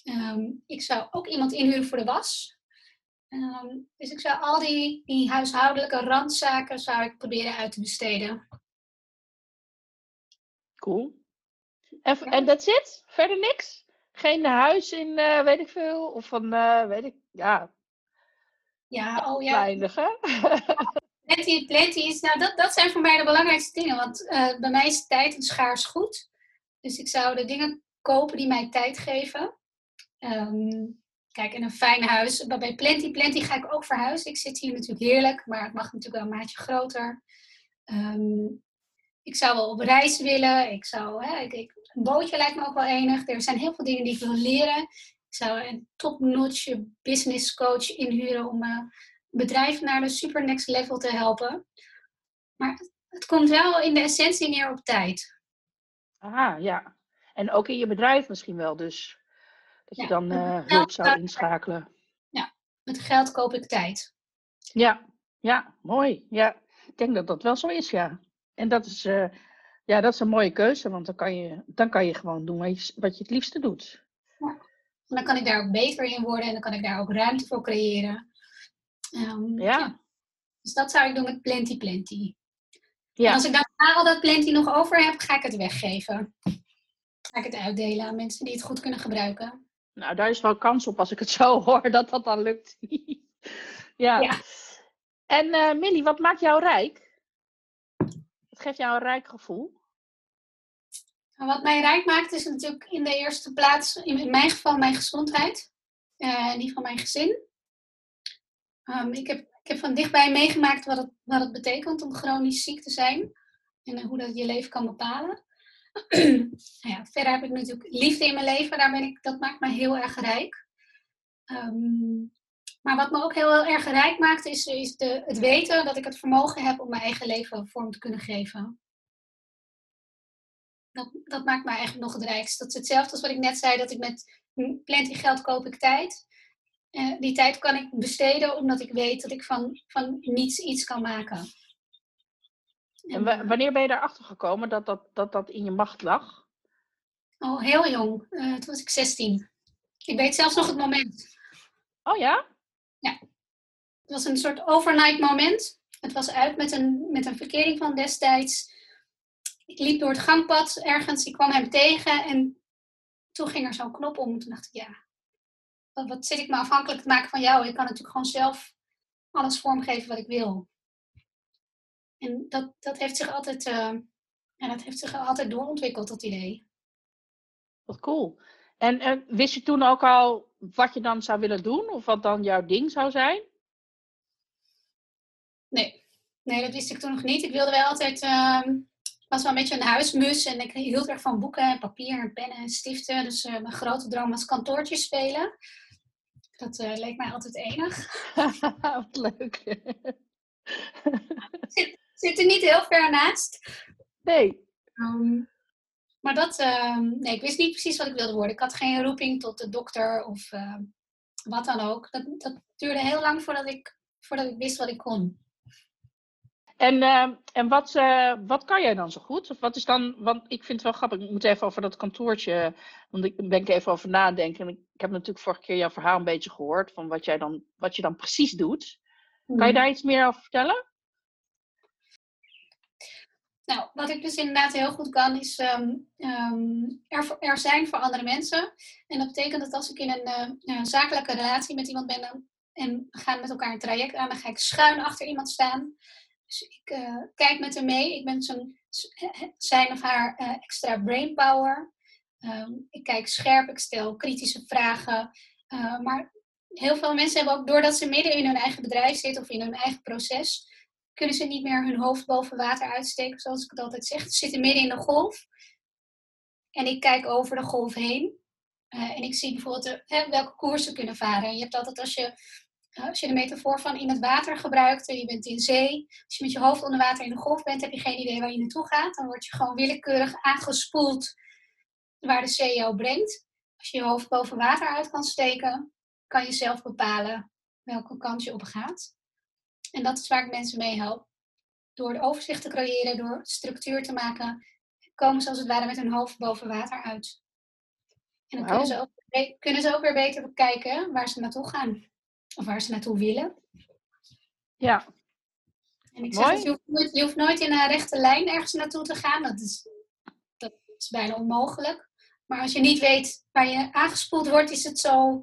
Um, 0.04 0.62
ik 0.66 0.82
zou 0.82 1.06
ook 1.10 1.26
iemand 1.26 1.52
inhuren 1.52 1.86
voor 1.86 1.98
de 1.98 2.04
was. 2.04 2.54
Dus 3.96 4.10
ik 4.10 4.20
zou 4.20 4.40
al 4.40 4.58
die, 4.58 5.02
die 5.04 5.30
huishoudelijke 5.30 5.96
randzaken 5.96 6.78
zou 6.78 7.04
ik 7.04 7.18
proberen 7.18 7.56
uit 7.56 7.72
te 7.72 7.80
besteden. 7.80 8.48
Cool. 10.86 11.12
En, 12.02 12.18
en 12.18 12.44
that's 12.44 12.66
it? 12.66 13.02
Verder 13.06 13.38
niks? 13.38 13.84
Geen 14.12 14.44
huis 14.44 14.92
in, 14.92 15.18
uh, 15.18 15.42
weet 15.42 15.60
ik 15.60 15.68
veel, 15.68 16.06
of 16.06 16.26
van, 16.26 16.54
uh, 16.54 16.86
weet 16.86 17.04
ik, 17.04 17.14
ja. 17.30 17.74
Ja, 18.86 19.34
oh 19.34 19.42
ja. 19.42 19.52
Weinig, 19.52 19.94
hè? 19.94 20.08
Plenty, 21.26 21.66
plenty 21.66 21.98
is, 21.98 22.20
nou 22.20 22.38
dat, 22.38 22.56
dat 22.56 22.72
zijn 22.72 22.90
voor 22.90 23.00
mij 23.00 23.16
de 23.16 23.24
belangrijkste 23.24 23.80
dingen, 23.80 23.96
want 23.96 24.20
uh, 24.22 24.58
bij 24.58 24.70
mij 24.70 24.86
is 24.86 25.06
tijd 25.06 25.34
een 25.34 25.42
schaars 25.42 25.84
goed. 25.84 26.30
Dus 26.80 26.98
ik 26.98 27.08
zou 27.08 27.36
de 27.36 27.44
dingen 27.44 27.82
kopen 28.00 28.36
die 28.36 28.46
mij 28.46 28.68
tijd 28.70 28.98
geven. 28.98 29.56
Um, 30.18 31.02
kijk, 31.32 31.52
in 31.52 31.62
een 31.62 31.70
fijn 31.70 32.02
huis. 32.02 32.46
Bij 32.46 32.74
Plenty, 32.74 33.10
Plenty 33.10 33.40
ga 33.40 33.54
ik 33.54 33.74
ook 33.74 33.84
verhuizen. 33.84 34.30
Ik 34.30 34.36
zit 34.36 34.58
hier 34.58 34.72
natuurlijk 34.72 35.00
heerlijk, 35.00 35.46
maar 35.46 35.64
het 35.64 35.72
mag 35.72 35.92
natuurlijk 35.92 36.22
wel 36.22 36.32
een 36.32 36.38
maatje 36.38 36.56
groter. 36.56 37.22
Um, 37.84 38.64
ik 39.26 39.36
zou 39.36 39.56
wel 39.56 39.70
op 39.70 39.80
reis 39.80 40.20
willen. 40.20 40.72
Ik 40.72 40.84
zou, 40.84 41.24
hè, 41.24 41.38
ik, 41.38 41.52
ik, 41.52 41.72
een 41.74 42.02
bootje 42.02 42.36
lijkt 42.36 42.56
me 42.56 42.66
ook 42.66 42.74
wel 42.74 42.84
enig. 42.84 43.28
Er 43.28 43.42
zijn 43.42 43.58
heel 43.58 43.74
veel 43.74 43.84
dingen 43.84 44.04
die 44.04 44.12
ik 44.12 44.18
wil 44.18 44.34
leren. 44.34 44.82
Ik 45.28 45.34
zou 45.34 45.60
een 45.60 45.88
top-notch 45.96 46.74
business 47.02 47.54
coach 47.54 47.88
inhuren 47.88 48.48
om 48.48 48.64
uh, 48.64 48.80
bedrijf 49.28 49.80
naar 49.80 50.00
de 50.00 50.08
super 50.08 50.44
next 50.44 50.68
level 50.68 50.98
te 50.98 51.10
helpen. 51.10 51.66
Maar 52.56 52.80
het 53.08 53.26
komt 53.26 53.48
wel 53.48 53.80
in 53.80 53.94
de 53.94 54.00
essentie 54.00 54.48
neer 54.48 54.70
op 54.70 54.80
tijd. 54.84 55.40
Ah, 56.18 56.60
ja. 56.60 56.96
En 57.34 57.50
ook 57.50 57.68
in 57.68 57.78
je 57.78 57.86
bedrijf 57.86 58.28
misschien 58.28 58.56
wel 58.56 58.76
dus. 58.76 59.18
Dat 59.84 59.98
je 59.98 60.06
dan 60.06 60.32
uh, 60.32 60.66
hulp 60.66 60.90
zou 60.90 61.20
inschakelen. 61.20 61.92
Ja, 62.28 62.54
met 62.82 62.98
geld 62.98 63.30
koop 63.30 63.54
ik 63.54 63.66
tijd. 63.66 64.14
Ja, 64.58 65.06
ja, 65.40 65.74
mooi. 65.82 66.26
Ja, 66.30 66.56
ik 66.86 66.96
denk 66.96 67.14
dat 67.14 67.26
dat 67.26 67.42
wel 67.42 67.56
zo 67.56 67.66
is, 67.66 67.90
ja. 67.90 68.20
En 68.56 68.68
dat 68.68 68.86
is, 68.86 69.04
uh, 69.04 69.28
ja, 69.84 70.00
dat 70.00 70.12
is 70.12 70.20
een 70.20 70.28
mooie 70.28 70.50
keuze, 70.50 70.90
want 70.90 71.06
dan 71.06 71.14
kan 71.14 71.36
je, 71.36 71.62
dan 71.66 71.90
kan 71.90 72.06
je 72.06 72.14
gewoon 72.14 72.44
doen 72.44 72.58
wat 72.58 72.86
je, 72.86 72.92
wat 72.96 73.16
je 73.16 73.22
het 73.22 73.32
liefste 73.32 73.58
doet. 73.58 74.04
Ja. 74.38 74.48
En 75.08 75.16
dan 75.16 75.24
kan 75.24 75.36
ik 75.36 75.44
daar 75.44 75.64
ook 75.64 75.70
beter 75.70 76.04
in 76.04 76.22
worden 76.22 76.46
en 76.46 76.52
dan 76.52 76.60
kan 76.60 76.72
ik 76.72 76.82
daar 76.82 77.00
ook 77.00 77.12
ruimte 77.12 77.46
voor 77.46 77.62
creëren. 77.62 78.30
Um, 79.12 79.58
ja. 79.58 79.78
ja. 79.78 80.00
Dus 80.60 80.72
dat 80.72 80.90
zou 80.90 81.08
ik 81.08 81.14
doen 81.14 81.24
met 81.24 81.42
Plenty 81.42 81.76
Plenty. 81.76 82.34
Ja. 83.12 83.28
En 83.28 83.34
als 83.34 83.44
ik 83.44 83.52
dan 83.52 83.64
al 83.94 84.04
dat 84.04 84.20
Plenty 84.20 84.50
nog 84.50 84.74
over 84.74 85.04
heb, 85.04 85.20
ga 85.20 85.36
ik 85.36 85.42
het 85.42 85.56
weggeven. 85.56 86.34
Ga 87.20 87.38
ik 87.38 87.44
het 87.44 87.54
uitdelen 87.56 88.06
aan 88.06 88.16
mensen 88.16 88.44
die 88.44 88.54
het 88.54 88.62
goed 88.62 88.80
kunnen 88.80 88.98
gebruiken. 88.98 89.66
Nou, 89.94 90.14
daar 90.14 90.30
is 90.30 90.40
wel 90.40 90.56
kans 90.56 90.86
op 90.86 90.98
als 90.98 91.10
ik 91.10 91.18
het 91.18 91.30
zo 91.38 91.62
hoor, 91.62 91.90
dat 91.90 92.10
dat 92.10 92.24
dan 92.24 92.42
lukt. 92.42 92.76
ja. 94.06 94.20
ja. 94.20 94.40
En 95.26 95.46
uh, 95.46 95.72
Millie, 95.72 96.02
wat 96.02 96.18
maakt 96.18 96.40
jou 96.40 96.60
rijk? 96.60 97.05
Wat 98.56 98.64
geeft 98.64 98.78
jou 98.78 98.94
een 98.94 99.02
rijk 99.02 99.28
gevoel? 99.28 99.80
Nou, 101.34 101.50
wat 101.50 101.62
mij 101.62 101.80
rijk 101.80 102.04
maakt 102.04 102.32
is 102.32 102.44
natuurlijk 102.44 102.84
in 102.84 103.04
de 103.04 103.16
eerste 103.16 103.52
plaats, 103.52 103.96
in 103.96 104.30
mijn 104.30 104.50
geval, 104.50 104.76
mijn 104.76 104.94
gezondheid. 104.94 105.72
En 106.16 106.58
die 106.58 106.72
van 106.72 106.82
mijn 106.82 106.98
gezin. 106.98 107.38
Um, 108.84 109.12
ik, 109.12 109.26
heb, 109.26 109.38
ik 109.38 109.68
heb 109.68 109.78
van 109.78 109.94
dichtbij 109.94 110.32
meegemaakt 110.32 110.84
wat 110.84 110.96
het, 110.96 111.10
wat 111.22 111.40
het 111.40 111.52
betekent 111.52 112.02
om 112.02 112.14
chronisch 112.14 112.62
ziek 112.62 112.82
te 112.82 112.90
zijn. 112.90 113.32
En 113.82 114.02
hoe 114.02 114.18
dat 114.18 114.36
je 114.36 114.46
leven 114.46 114.70
kan 114.70 114.86
bepalen. 114.86 115.44
nou 116.08 116.50
ja, 116.80 117.04
verder 117.04 117.32
heb 117.32 117.42
ik 117.42 117.50
natuurlijk 117.50 117.88
liefde 117.90 118.26
in 118.26 118.34
mijn 118.34 118.56
leven. 118.56 118.78
Daar 118.78 118.90
ben 118.90 119.02
ik, 119.02 119.22
dat 119.22 119.40
maakt 119.40 119.60
me 119.60 119.68
heel 119.68 119.96
erg 119.96 120.20
rijk. 120.20 120.66
Um, 121.46 122.35
maar 122.86 122.96
wat 122.96 123.10
me 123.10 123.22
ook 123.22 123.34
heel, 123.34 123.64
erg 123.64 123.84
rijk 123.84 124.18
maakt, 124.18 124.44
is, 124.44 124.66
is 124.66 124.96
de, 124.96 125.22
het 125.26 125.38
weten 125.38 125.84
dat 125.84 125.96
ik 125.96 126.04
het 126.04 126.18
vermogen 126.18 126.64
heb 126.64 126.80
om 126.80 126.88
mijn 126.88 127.02
eigen 127.02 127.26
leven 127.26 127.68
vorm 127.68 127.90
te 127.90 127.98
kunnen 127.98 128.20
geven. 128.20 128.80
Dat, 130.92 131.10
dat 131.24 131.44
maakt 131.44 131.64
mij 131.64 131.76
eigenlijk 131.76 132.04
nog 132.06 132.14
het 132.14 132.24
rijkst. 132.24 132.58
Dat 132.58 132.68
is 132.68 132.74
hetzelfde 132.74 133.10
als 133.10 133.20
wat 133.20 133.30
ik 133.30 133.38
net 133.38 133.58
zei, 133.58 133.76
dat 133.76 133.90
ik 133.90 133.98
met 133.98 134.24
plenty 134.84 135.14
geld 135.14 135.40
koop 135.40 135.66
ik 135.66 135.78
tijd. 135.78 136.26
Uh, 136.90 137.18
die 137.20 137.34
tijd 137.34 137.58
kan 137.58 137.74
ik 137.76 137.98
besteden 137.98 138.56
omdat 138.56 138.80
ik 138.80 138.92
weet 138.92 139.22
dat 139.22 139.30
ik 139.30 139.44
van, 139.44 139.80
van 139.86 140.16
niets 140.20 140.58
iets 140.58 140.84
kan 140.84 141.02
maken. 141.02 141.46
En 143.06 143.26
eh, 143.26 143.48
wanneer 143.48 143.72
ben 143.72 143.82
je 143.82 143.90
erachter 143.90 144.24
gekomen 144.24 144.68
dat 144.68 144.86
dat, 144.86 145.08
dat 145.12 145.32
dat 145.32 145.50
in 145.50 145.64
je 145.64 145.70
macht 145.70 146.02
lag? 146.02 146.46
Oh, 147.38 147.60
heel 147.60 147.88
jong. 147.88 148.26
Uh, 148.30 148.54
toen 148.54 148.66
was 148.66 148.80
ik 148.80 148.90
16. 148.90 149.50
Ik 150.04 150.18
weet 150.18 150.34
zelfs 150.34 150.54
nog 150.54 150.66
het 150.66 150.76
moment. 150.76 151.26
Oh 152.02 152.16
ja? 152.16 152.54
Het 153.12 154.10
was 154.10 154.24
een 154.24 154.36
soort 154.36 154.66
overnight 154.66 155.20
moment. 155.20 155.80
Het 156.00 156.12
was 156.12 156.30
uit 156.30 156.56
met 156.56 156.72
een, 156.72 157.08
met 157.10 157.26
een 157.26 157.36
verkering 157.36 157.78
van 157.78 157.94
destijds. 157.94 158.74
Ik 159.66 159.78
liep 159.78 160.00
door 160.00 160.08
het 160.08 160.18
gangpad 160.18 160.76
ergens, 160.76 161.24
ik 161.24 161.32
kwam 161.32 161.50
hem 161.50 161.70
tegen 161.70 162.24
en 162.24 162.60
toen 163.32 163.48
ging 163.48 163.66
er 163.66 163.74
zo'n 163.74 163.92
knop 163.92 164.18
om. 164.18 164.38
Toen 164.38 164.50
dacht 164.50 164.66
ik, 164.66 164.72
ja, 164.72 165.04
wat, 165.92 166.26
zit 166.26 166.38
ik 166.38 166.48
me 166.48 166.56
afhankelijk 166.56 167.02
te 167.02 167.08
maken 167.08 167.28
van 167.28 167.40
jou? 167.40 167.66
Ik 167.66 167.74
kan 167.74 167.84
natuurlijk 167.84 168.10
gewoon 168.10 168.26
zelf 168.26 168.74
alles 169.30 169.60
vormgeven 169.60 170.08
wat 170.08 170.18
ik 170.18 170.26
wil. 170.26 170.68
En 172.18 172.46
dat, 172.48 172.74
dat 172.80 172.98
heeft 172.98 173.16
zich 173.16 173.32
altijd, 173.32 173.66
uh, 173.66 173.92
dat 174.56 174.82
heeft 174.82 174.98
zich 174.98 175.14
altijd 175.14 175.50
doorontwikkeld, 175.50 176.08
dat 176.08 176.22
idee. 176.22 176.68
Wat 177.84 178.00
cool. 178.00 178.40
En, 178.78 179.00
en 179.00 179.24
wist 179.28 179.54
je 179.54 179.62
toen 179.62 179.82
ook 179.82 180.02
al 180.02 180.45
wat 180.58 180.94
je 180.94 181.00
dan 181.00 181.22
zou 181.22 181.40
willen 181.40 181.62
doen? 181.62 181.90
Of 181.90 182.04
wat 182.04 182.22
dan 182.22 182.42
jouw 182.42 182.64
ding 182.64 182.90
zou 182.90 183.10
zijn? 183.10 183.42
Nee. 185.68 186.04
Nee, 186.42 186.60
dat 186.62 186.72
wist 186.72 186.90
ik 186.90 186.98
toen 186.98 187.14
nog 187.14 187.22
niet. 187.22 187.42
Ik 187.42 187.52
wilde 187.52 187.70
wel 187.70 187.84
altijd... 187.84 188.22
Uh, 188.22 188.62
was 189.28 189.42
wel 189.42 189.52
een 189.52 189.58
beetje 189.58 189.74
een 189.74 189.82
huismus 189.82 190.44
en 190.44 190.60
ik 190.60 190.72
hield 190.72 191.08
erg 191.08 191.20
van 191.20 191.40
boeken, 191.40 191.78
papier 191.78 192.20
en 192.20 192.32
pennen 192.32 192.56
en 192.56 192.68
stiften. 192.68 193.24
Dus 193.24 193.44
uh, 193.44 193.52
mijn 193.52 193.72
grote 193.72 194.08
droom 194.08 194.30
was 194.30 194.44
kantoortjes 194.44 195.02
spelen. 195.02 195.58
Dat 196.56 196.78
uh, 196.78 196.96
leek 196.96 197.16
mij 197.16 197.32
altijd 197.32 197.56
enig. 197.56 198.24
Wat 198.80 199.16
leuk. 199.16 199.62
zit, 201.68 201.98
zit 202.14 202.38
er 202.38 202.46
niet 202.46 202.62
heel 202.62 202.82
ver 202.82 203.10
naast. 203.10 203.58
Nee. 204.22 204.64
Um, 204.94 205.48
maar 206.26 206.34
dat, 206.34 206.60
uh, 206.60 206.98
nee, 206.98 207.34
ik 207.34 207.40
wist 207.40 207.58
niet 207.58 207.70
precies 207.70 207.96
wat 207.96 208.06
ik 208.06 208.14
wilde 208.14 208.32
worden. 208.32 208.52
Ik 208.52 208.60
had 208.60 208.74
geen 208.74 209.02
roeping 209.02 209.40
tot 209.40 209.58
de 209.58 209.68
dokter 209.68 210.24
of 210.24 210.52
uh, 210.52 210.74
wat 211.44 211.64
dan 211.64 211.80
ook. 211.80 212.10
Dat, 212.10 212.24
dat, 212.38 212.60
duurde 212.76 213.00
heel 213.00 213.20
lang 213.20 213.42
voordat 213.42 213.68
ik, 213.68 213.96
voordat 214.20 214.46
ik 214.46 214.58
wist 214.58 214.76
wat 214.76 214.88
ik 214.88 214.98
kon. 214.98 215.38
En, 216.76 216.94
uh, 216.94 217.28
en 217.52 217.68
wat, 217.68 217.94
eh, 217.94 218.32
wat 218.46 218.64
kan 218.64 218.82
jij 218.82 218.94
dan 218.94 219.12
zo 219.12 219.20
goed? 219.20 219.50
Of 219.50 219.60
wat 219.60 219.76
is 219.76 219.84
dan, 219.84 220.14
want 220.18 220.44
ik 220.48 220.64
vind 220.64 220.82
het 220.82 220.82
wel 220.82 220.92
grappig, 220.92 221.20
ik 221.20 221.30
moet 221.30 221.44
even 221.44 221.66
over 221.66 221.82
dat 221.82 221.96
kantoortje, 221.96 222.74
want 223.10 223.24
ik 223.24 223.36
ben 223.36 223.60
ik 223.60 223.68
even 223.68 223.92
over 223.92 224.08
nadenken. 224.08 224.68
Ik, 224.68 224.78
ik 224.92 225.00
heb 225.00 225.10
natuurlijk 225.10 225.38
vorige 225.38 225.62
keer 225.62 225.76
jouw 225.76 225.90
verhaal 225.90 226.18
een 226.18 226.24
beetje 226.24 226.50
gehoord 226.50 226.92
van 226.92 227.08
wat, 227.08 227.24
jij 227.24 227.38
dan, 227.38 227.62
wat 227.76 227.96
je 227.96 228.02
dan 228.02 228.16
precies 228.16 228.52
doet. 228.52 228.98
Kan 229.46 229.56
je 229.56 229.72
mhm. 229.72 229.74
daar 229.74 229.88
iets 229.88 230.02
meer 230.02 230.26
over 230.26 230.40
vertellen? 230.40 230.84
Nou, 233.66 233.88
wat 233.94 234.10
ik 234.10 234.22
dus 234.22 234.34
inderdaad 234.34 234.72
heel 234.72 234.92
goed 234.92 235.08
kan, 235.08 235.40
is 235.40 235.58
um, 235.58 236.08
um, 236.16 237.04
er, 237.08 237.36
er, 237.38 237.58
zijn 237.58 237.88
voor 237.88 237.98
andere 237.98 238.22
mensen. 238.22 238.72
En 239.06 239.18
dat 239.18 239.26
betekent 239.26 239.62
dat 239.62 239.72
als 239.72 239.90
ik 239.90 239.98
in 239.98 240.10
een 240.10 240.60
uh, 240.62 240.80
zakelijke 240.82 241.32
relatie 241.32 241.74
met 241.74 241.88
iemand 241.88 242.06
ben 242.06 242.20
dan, 242.20 242.44
en 242.72 243.08
we 243.10 243.18
gaan 243.18 243.40
met 243.40 243.50
elkaar 243.50 243.72
een 243.72 243.78
traject 243.78 244.14
aan, 244.14 244.28
dan 244.28 244.38
ga 244.38 244.48
ik 244.48 244.58
schuin 244.58 245.00
achter 245.00 245.26
iemand 245.26 245.48
staan. 245.48 245.96
Dus 246.46 246.60
ik 246.60 246.90
uh, 246.90 247.22
kijk 247.34 247.58
met 247.58 247.74
hem 247.74 247.84
mee. 247.84 248.18
Ik 248.18 248.24
ben 248.24 248.42
zo'n 248.42 248.78
zijn 249.56 249.92
of 249.92 250.02
haar 250.02 250.40
uh, 250.40 250.48
extra 250.50 250.98
brainpower. 250.98 251.92
Um, 252.38 252.86
ik 252.90 253.04
kijk 253.04 253.28
scherp, 253.28 253.68
ik 253.68 253.78
stel 253.78 254.16
kritische 254.16 254.62
vragen. 254.66 255.30
maar 256.02 256.32
heel 256.68 256.96
veel 256.96 257.14
mensen 257.14 257.36
hebben 257.36 257.58
ook, 257.58 257.66
doordat 257.66 257.96
ze 257.96 258.08
midden 258.08 258.32
in 258.32 258.46
hun 258.46 258.56
eigen 258.56 258.82
bedrijf 258.82 259.16
zitten 259.16 259.42
of 259.42 259.48
in 259.48 259.60
hun 259.60 259.74
eigen 259.74 260.02
proces, 260.02 260.68
kunnen 261.16 261.36
ze 261.36 261.44
niet 261.44 261.62
meer 261.62 261.84
hun 261.84 261.98
hoofd 261.98 262.26
boven 262.26 262.56
water 262.56 262.92
uitsteken, 262.92 263.40
zoals 263.40 263.64
ik 263.64 263.70
het 263.70 263.80
altijd 263.80 264.06
zeg. 264.06 264.20
Ze 264.20 264.30
zitten 264.30 264.60
midden 264.60 264.82
in 264.82 264.88
de 264.88 264.96
golf. 264.96 265.46
en 266.70 266.86
ik 266.86 267.00
kijk 267.00 267.26
over 267.26 267.56
de 267.56 267.62
golf 267.62 267.94
heen. 267.94 268.38
en 268.88 269.22
ik 269.22 269.34
zie 269.34 269.52
bijvoorbeeld 269.52 270.02
welke 270.06 270.54
koersen 270.56 270.94
kunnen 270.94 271.16
varen. 271.16 271.54
Je 271.54 271.62
hebt 271.62 271.74
altijd 271.74 271.98
als 271.98 272.14
je, 272.14 272.34
als 272.90 273.20
je 273.20 273.26
de 273.26 273.32
metafoor 273.32 273.80
van 273.80 273.96
in 273.96 274.08
het 274.08 274.18
water 274.18 274.56
gebruikt 274.56 275.08
en 275.08 275.16
je 275.16 275.24
bent 275.24 275.46
in 275.46 275.58
zee. 275.58 276.06
Als 276.24 276.36
je 276.36 276.44
met 276.44 276.52
je 276.52 276.58
hoofd 276.58 276.82
onder 276.82 276.98
water 276.98 277.24
in 277.24 277.30
de 277.30 277.36
golf 277.36 277.62
bent, 277.62 277.80
heb 277.80 277.92
je 277.92 278.00
geen 278.00 278.18
idee 278.18 278.40
waar 278.40 278.52
je 278.52 278.58
naartoe 278.58 278.86
gaat. 278.86 279.14
Dan 279.14 279.26
word 279.26 279.44
je 279.44 279.56
gewoon 279.56 279.74
willekeurig 279.74 280.34
aangespoeld 280.42 281.34
waar 282.18 282.40
de 282.40 282.48
zee 282.48 282.76
jou 282.76 282.96
brengt. 282.96 283.46
Als 283.76 283.90
je 283.90 283.98
je 283.98 284.04
hoofd 284.04 284.28
boven 284.28 284.56
water 284.56 284.88
uit 284.88 285.10
kan 285.10 285.22
steken, 285.22 285.92
kan 286.26 286.44
je 286.44 286.52
zelf 286.52 286.82
bepalen 286.82 287.50
welke 287.82 288.16
kant 288.16 288.42
je 288.42 288.52
op 288.52 288.62
gaat. 288.62 289.15
En 289.90 290.02
dat 290.02 290.18
is 290.18 290.28
waar 290.28 290.44
ik 290.44 290.50
mensen 290.50 290.78
mee 290.78 291.00
help. 291.00 291.26
Door 291.94 292.12
de 292.12 292.20
overzicht 292.20 292.62
te 292.62 292.68
creëren, 292.68 293.16
door 293.16 293.40
structuur 293.42 294.02
te 294.02 294.12
maken, 294.12 294.66
komen 295.14 295.42
ze 295.42 295.48
als 295.48 295.58
het 295.58 295.66
ware 295.66 295.86
met 295.86 295.96
hun 295.96 296.12
hoofd 296.12 296.38
boven 296.38 296.68
water 296.68 297.02
uit. 297.02 297.42
En 298.48 298.58
dan 298.58 298.66
kunnen, 298.66 298.86
ze 298.86 299.00
ook, 299.00 299.10
kunnen 299.58 299.82
ze 299.82 299.94
ook 299.94 300.00
weer 300.00 300.12
beter 300.12 300.42
bekijken 300.42 301.12
waar 301.12 301.28
ze 301.28 301.40
naartoe 301.40 301.68
gaan. 301.68 302.06
Of 302.56 302.64
waar 302.64 302.80
ze 302.80 302.90
naartoe 302.90 303.18
willen. 303.18 303.54
Ja. 304.76 305.06
En 306.12 306.24
ik 306.24 306.34
zeg, 306.34 306.62
je 306.62 306.68
hoeft, 306.68 306.80
nooit, 306.84 307.16
je 307.16 307.22
hoeft 307.22 307.36
nooit 307.36 307.60
in 307.60 307.72
een 307.72 307.88
rechte 307.88 308.18
lijn 308.18 308.48
ergens 308.48 308.72
naartoe 308.72 309.04
te 309.04 309.14
gaan. 309.14 309.42
Dat 309.42 309.60
is, 309.60 309.88
dat 310.56 310.72
is 310.98 311.08
bijna 311.08 311.34
onmogelijk. 311.34 312.08
Maar 312.46 312.60
als 312.60 312.72
je 312.72 312.80
niet 312.80 312.98
weet 312.98 313.46
waar 313.52 313.66
je 313.66 313.92
aangespoeld 313.92 314.48
wordt, 314.48 314.70
is 314.70 314.84
het 314.84 314.98
zo. 314.98 315.42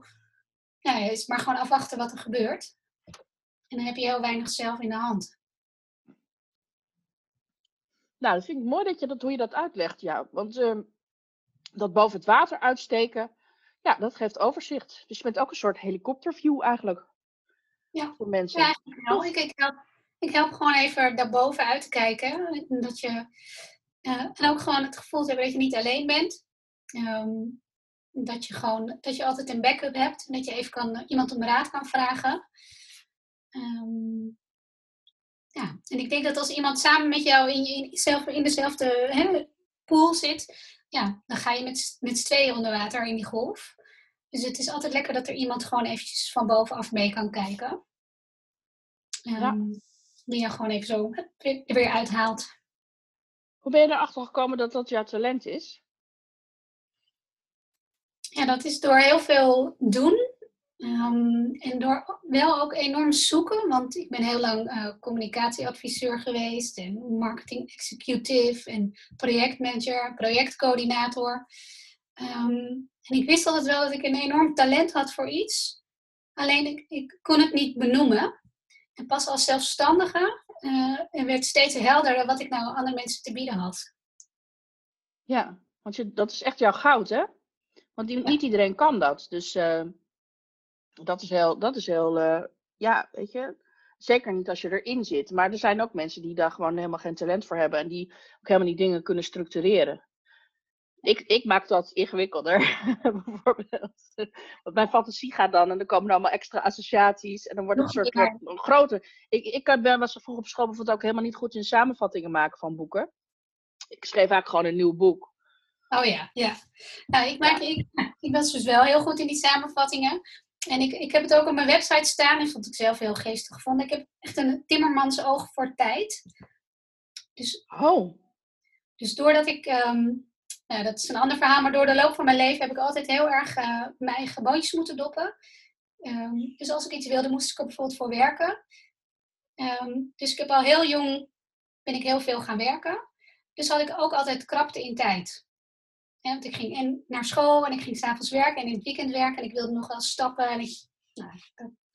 Ja, 0.79 0.97
is 0.97 1.27
maar 1.27 1.39
gewoon 1.39 1.59
afwachten 1.59 1.97
wat 1.97 2.11
er 2.11 2.17
gebeurt. 2.17 2.75
En 3.73 3.79
dan 3.79 3.87
heb 3.87 3.95
je 3.95 4.05
heel 4.05 4.21
weinig 4.21 4.49
zelf 4.49 4.79
in 4.79 4.89
de 4.89 4.95
hand. 4.95 5.37
Nou, 8.17 8.35
dat 8.35 8.45
vind 8.45 8.57
ik 8.57 8.69
mooi 8.69 8.83
dat 8.83 8.99
je 8.99 9.07
dat, 9.07 9.21
hoe 9.21 9.31
je 9.31 9.37
dat 9.37 9.53
uitlegt. 9.53 10.01
Ja, 10.01 10.27
want 10.31 10.57
uh, 10.57 10.79
dat 11.71 11.93
boven 11.93 12.17
het 12.17 12.25
water 12.25 12.59
uitsteken, 12.59 13.31
ja, 13.81 13.95
dat 13.95 14.15
geeft 14.15 14.39
overzicht. 14.39 15.03
Dus 15.07 15.17
je 15.17 15.23
bent 15.23 15.39
ook 15.39 15.49
een 15.49 15.55
soort 15.55 15.79
helikopterview 15.79 16.63
eigenlijk. 16.63 17.05
Ja, 17.89 18.13
voor 18.13 18.27
mensen. 18.27 18.61
Ja, 18.61 18.75
nou, 18.83 19.27
ik, 19.27 19.35
ik, 19.35 19.51
help, 19.55 19.85
ik 20.19 20.31
help 20.31 20.51
gewoon 20.51 20.75
even 20.75 21.15
daarboven 21.15 21.65
uit 21.65 21.81
te 21.81 21.89
kijken. 21.89 22.65
Dat 22.81 22.99
je, 22.99 23.27
uh, 24.01 24.29
en 24.33 24.49
ook 24.49 24.59
gewoon 24.59 24.83
het 24.83 24.97
gevoel 24.97 25.21
te 25.21 25.27
hebben 25.27 25.45
dat 25.45 25.53
je 25.53 25.59
niet 25.59 25.75
alleen 25.75 26.05
bent. 26.05 26.45
Um, 26.95 27.61
dat 28.11 28.45
je 28.45 28.53
gewoon 28.53 28.97
dat 29.01 29.15
je 29.15 29.25
altijd 29.25 29.49
een 29.49 29.61
backup 29.61 29.93
hebt 29.93 30.27
en 30.27 30.33
dat 30.33 30.45
je 30.45 30.53
even 30.53 30.71
kan, 30.71 31.03
iemand 31.07 31.35
om 31.35 31.43
raad 31.43 31.69
kan 31.69 31.85
vragen. 31.85 32.49
Um, 33.55 34.37
ja, 35.47 35.79
en 35.87 35.99
ik 35.99 36.09
denk 36.09 36.23
dat 36.23 36.37
als 36.37 36.49
iemand 36.49 36.79
samen 36.79 37.09
met 37.09 37.23
jou 37.23 37.51
in, 37.51 37.65
in, 37.65 37.97
zelf, 37.97 38.27
in 38.27 38.43
dezelfde 38.43 39.07
hè, 39.11 39.45
pool 39.85 40.13
zit, 40.13 40.57
ja, 40.89 41.23
dan 41.25 41.37
ga 41.37 41.51
je 41.51 41.63
met, 41.63 41.97
met 41.99 42.17
z'n 42.17 42.25
tweeën 42.25 42.55
onder 42.55 42.71
water 42.71 43.05
in 43.05 43.15
die 43.15 43.25
golf. 43.25 43.75
Dus 44.29 44.43
het 44.43 44.59
is 44.59 44.69
altijd 44.69 44.93
lekker 44.93 45.13
dat 45.13 45.27
er 45.27 45.33
iemand 45.33 45.63
gewoon 45.63 45.85
eventjes 45.85 46.31
van 46.31 46.47
bovenaf 46.47 46.91
mee 46.91 47.13
kan 47.13 47.31
kijken. 47.31 47.71
Um, 49.23 49.39
ja. 49.39 49.55
Die 50.25 50.41
je 50.41 50.49
gewoon 50.49 50.69
even 50.69 50.87
zo 50.87 51.09
er 51.37 51.63
weer 51.65 51.91
uithaalt. 51.91 52.47
Hoe 53.59 53.71
ben 53.71 53.81
je 53.81 53.87
erachter 53.87 54.25
gekomen 54.25 54.57
dat 54.57 54.71
dat 54.71 54.89
jouw 54.89 55.03
talent 55.03 55.45
is? 55.45 55.83
Ja, 58.19 58.45
dat 58.45 58.63
is 58.63 58.79
door 58.79 58.97
heel 58.97 59.19
veel 59.19 59.75
doen. 59.79 60.22
Um, 60.83 61.55
en 61.55 61.79
door 61.79 62.19
wel 62.21 62.61
ook 62.61 62.73
enorm 62.73 63.11
zoeken, 63.11 63.67
want 63.67 63.95
ik 63.95 64.09
ben 64.09 64.23
heel 64.23 64.39
lang 64.39 64.71
uh, 64.71 64.93
communicatieadviseur 64.99 66.19
geweest 66.19 66.77
en 66.77 67.17
marketing 67.17 67.73
executive 67.73 68.71
en 68.71 68.91
projectmanager, 69.15 70.13
projectcoördinator. 70.15 71.47
Um, 72.21 72.89
en 73.01 73.17
ik 73.17 73.25
wist 73.25 73.47
altijd 73.47 73.65
wel 73.65 73.81
dat 73.83 73.93
ik 73.93 74.03
een 74.03 74.15
enorm 74.15 74.53
talent 74.53 74.93
had 74.93 75.13
voor 75.13 75.29
iets, 75.29 75.83
alleen 76.33 76.65
ik, 76.65 76.85
ik 76.87 77.19
kon 77.21 77.39
het 77.39 77.53
niet 77.53 77.77
benoemen. 77.77 78.41
En 78.93 79.05
pas 79.05 79.27
als 79.27 79.43
zelfstandige 79.43 80.43
uh, 80.59 80.99
en 81.09 81.25
werd 81.25 81.45
steeds 81.45 81.73
helderder 81.73 82.25
wat 82.25 82.39
ik 82.39 82.49
nou 82.49 82.75
andere 82.75 82.95
mensen 82.95 83.23
te 83.23 83.33
bieden 83.33 83.55
had. 83.55 83.93
Ja, 85.23 85.59
want 85.81 85.95
je, 85.95 86.13
dat 86.13 86.31
is 86.31 86.41
echt 86.41 86.59
jouw 86.59 86.71
goud, 86.71 87.09
hè? 87.09 87.23
Want 87.93 88.25
niet 88.25 88.41
iedereen 88.41 88.75
kan 88.75 88.99
dat. 88.99 89.25
Dus 89.29 89.55
uh, 89.55 89.83
dat 90.93 91.21
is 91.21 91.29
heel, 91.29 91.59
dat 91.59 91.75
is 91.75 91.87
heel 91.87 92.19
uh, 92.19 92.43
ja, 92.77 93.09
weet 93.11 93.31
je. 93.31 93.55
Zeker 93.97 94.33
niet 94.33 94.49
als 94.49 94.61
je 94.61 94.81
erin 94.81 95.03
zit. 95.03 95.31
Maar 95.31 95.51
er 95.51 95.57
zijn 95.57 95.81
ook 95.81 95.93
mensen 95.93 96.21
die 96.21 96.35
daar 96.35 96.51
gewoon 96.51 96.75
helemaal 96.75 96.99
geen 96.99 97.15
talent 97.15 97.45
voor 97.45 97.57
hebben. 97.57 97.79
En 97.79 97.87
die 97.87 98.11
ook 98.11 98.47
helemaal 98.47 98.67
niet 98.67 98.77
dingen 98.77 99.03
kunnen 99.03 99.23
structureren. 99.23 100.03
Ik, 100.99 101.19
ik 101.19 101.45
maak 101.45 101.67
dat 101.67 101.91
ingewikkelder, 101.91 102.57
bijvoorbeeld. 103.25 103.91
Want 104.63 104.75
mijn 104.75 104.89
fantasie 104.89 105.33
gaat 105.33 105.51
dan 105.51 105.71
en 105.71 105.77
dan 105.77 105.87
komen 105.87 106.07
er 106.07 106.13
allemaal 106.13 106.31
extra 106.31 106.59
associaties. 106.59 107.45
En 107.45 107.55
dan 107.55 107.65
wordt 107.65 107.79
het 107.79 107.95
een 107.95 108.05
soort 108.05 108.13
ja. 108.13 108.55
groter. 108.55 109.25
Ik, 109.29 109.45
ik 109.45 109.81
ben 109.81 109.99
was 109.99 110.19
vroeg 110.21 110.37
op 110.37 110.47
school 110.47 110.65
bijvoorbeeld 110.65 110.95
ook 110.95 111.01
helemaal 111.01 111.23
niet 111.23 111.35
goed 111.35 111.55
in 111.55 111.63
samenvattingen 111.63 112.31
maken 112.31 112.57
van 112.57 112.75
boeken. 112.75 113.11
Ik 113.87 114.05
schreef 114.05 114.29
eigenlijk 114.29 114.49
gewoon 114.49 114.65
een 114.65 114.75
nieuw 114.75 114.93
boek. 114.93 115.33
Oh 115.89 116.05
ja, 116.05 116.29
ja. 116.33 116.55
Nou, 117.05 117.27
ik, 117.27 117.39
maak, 117.39 117.59
ik, 117.59 117.87
ik 118.19 118.31
was 118.31 118.51
dus 118.51 118.63
wel 118.63 118.83
heel 118.83 119.01
goed 119.01 119.19
in 119.19 119.27
die 119.27 119.35
samenvattingen. 119.35 120.21
En 120.69 120.79
ik, 120.79 120.91
ik 120.91 121.11
heb 121.11 121.21
het 121.21 121.33
ook 121.33 121.47
op 121.47 121.53
mijn 121.53 121.67
website 121.67 122.03
staan 122.03 122.39
en 122.39 122.49
vond 122.49 122.65
ik 122.65 122.75
zelf 122.75 122.99
heel 122.99 123.15
geestig 123.15 123.55
gevonden. 123.55 123.85
Ik 123.85 123.91
heb 123.91 124.07
echt 124.19 124.37
een 124.37 124.63
timmermans 124.65 125.23
oog 125.23 125.53
voor 125.53 125.73
tijd. 125.75 126.23
Dus, 127.33 127.65
oh. 127.67 128.19
dus 128.95 129.15
doordat 129.15 129.47
ik, 129.47 129.65
um, 129.65 130.31
nou, 130.67 130.83
dat 130.83 130.97
is 130.97 131.09
een 131.09 131.15
ander 131.15 131.37
verhaal, 131.37 131.61
maar 131.61 131.71
door 131.71 131.85
de 131.85 131.95
loop 131.95 132.15
van 132.15 132.25
mijn 132.25 132.37
leven 132.37 132.61
heb 132.61 132.71
ik 132.71 132.77
altijd 132.77 133.07
heel 133.07 133.29
erg 133.29 133.57
uh, 133.57 133.87
mijn 133.97 134.15
eigen 134.15 134.43
boontjes 134.43 134.71
moeten 134.71 134.97
doppen. 134.97 135.35
Um, 136.01 136.53
dus 136.57 136.69
als 136.69 136.85
ik 136.85 136.91
iets 136.91 137.07
wilde, 137.07 137.29
moest 137.29 137.51
ik 137.51 137.59
er 137.59 137.65
bijvoorbeeld 137.65 137.97
voor 137.97 138.09
werken. 138.09 138.65
Um, 139.55 140.13
dus 140.15 140.31
ik 140.31 140.37
heb 140.37 140.49
al 140.49 140.61
heel 140.61 140.85
jong, 140.85 141.29
ben 141.83 141.95
ik 141.95 142.03
heel 142.03 142.19
veel 142.21 142.41
gaan 142.41 142.57
werken. 142.57 143.09
Dus 143.53 143.69
had 143.69 143.81
ik 143.81 143.93
ook 143.97 144.13
altijd 144.13 144.45
krapte 144.45 144.83
in 144.83 144.95
tijd 144.95 145.45
want 146.31 146.45
ik 146.45 146.55
ging 146.55 146.75
en 146.75 147.03
naar 147.07 147.25
school 147.25 147.65
en 147.65 147.71
ik 147.71 147.81
ging 147.81 147.97
s'avonds 147.97 148.29
werken 148.29 148.61
en 148.61 148.67
in 148.67 148.73
het 148.73 148.83
weekend 148.83 149.11
werken. 149.11 149.37
En 149.37 149.49
ik 149.49 149.53
wilde 149.53 149.73
nog 149.73 149.87
wel 149.87 150.01
stappen 150.01 150.49
en 150.49 150.59
ik, 150.59 150.87
nou, 151.13 151.31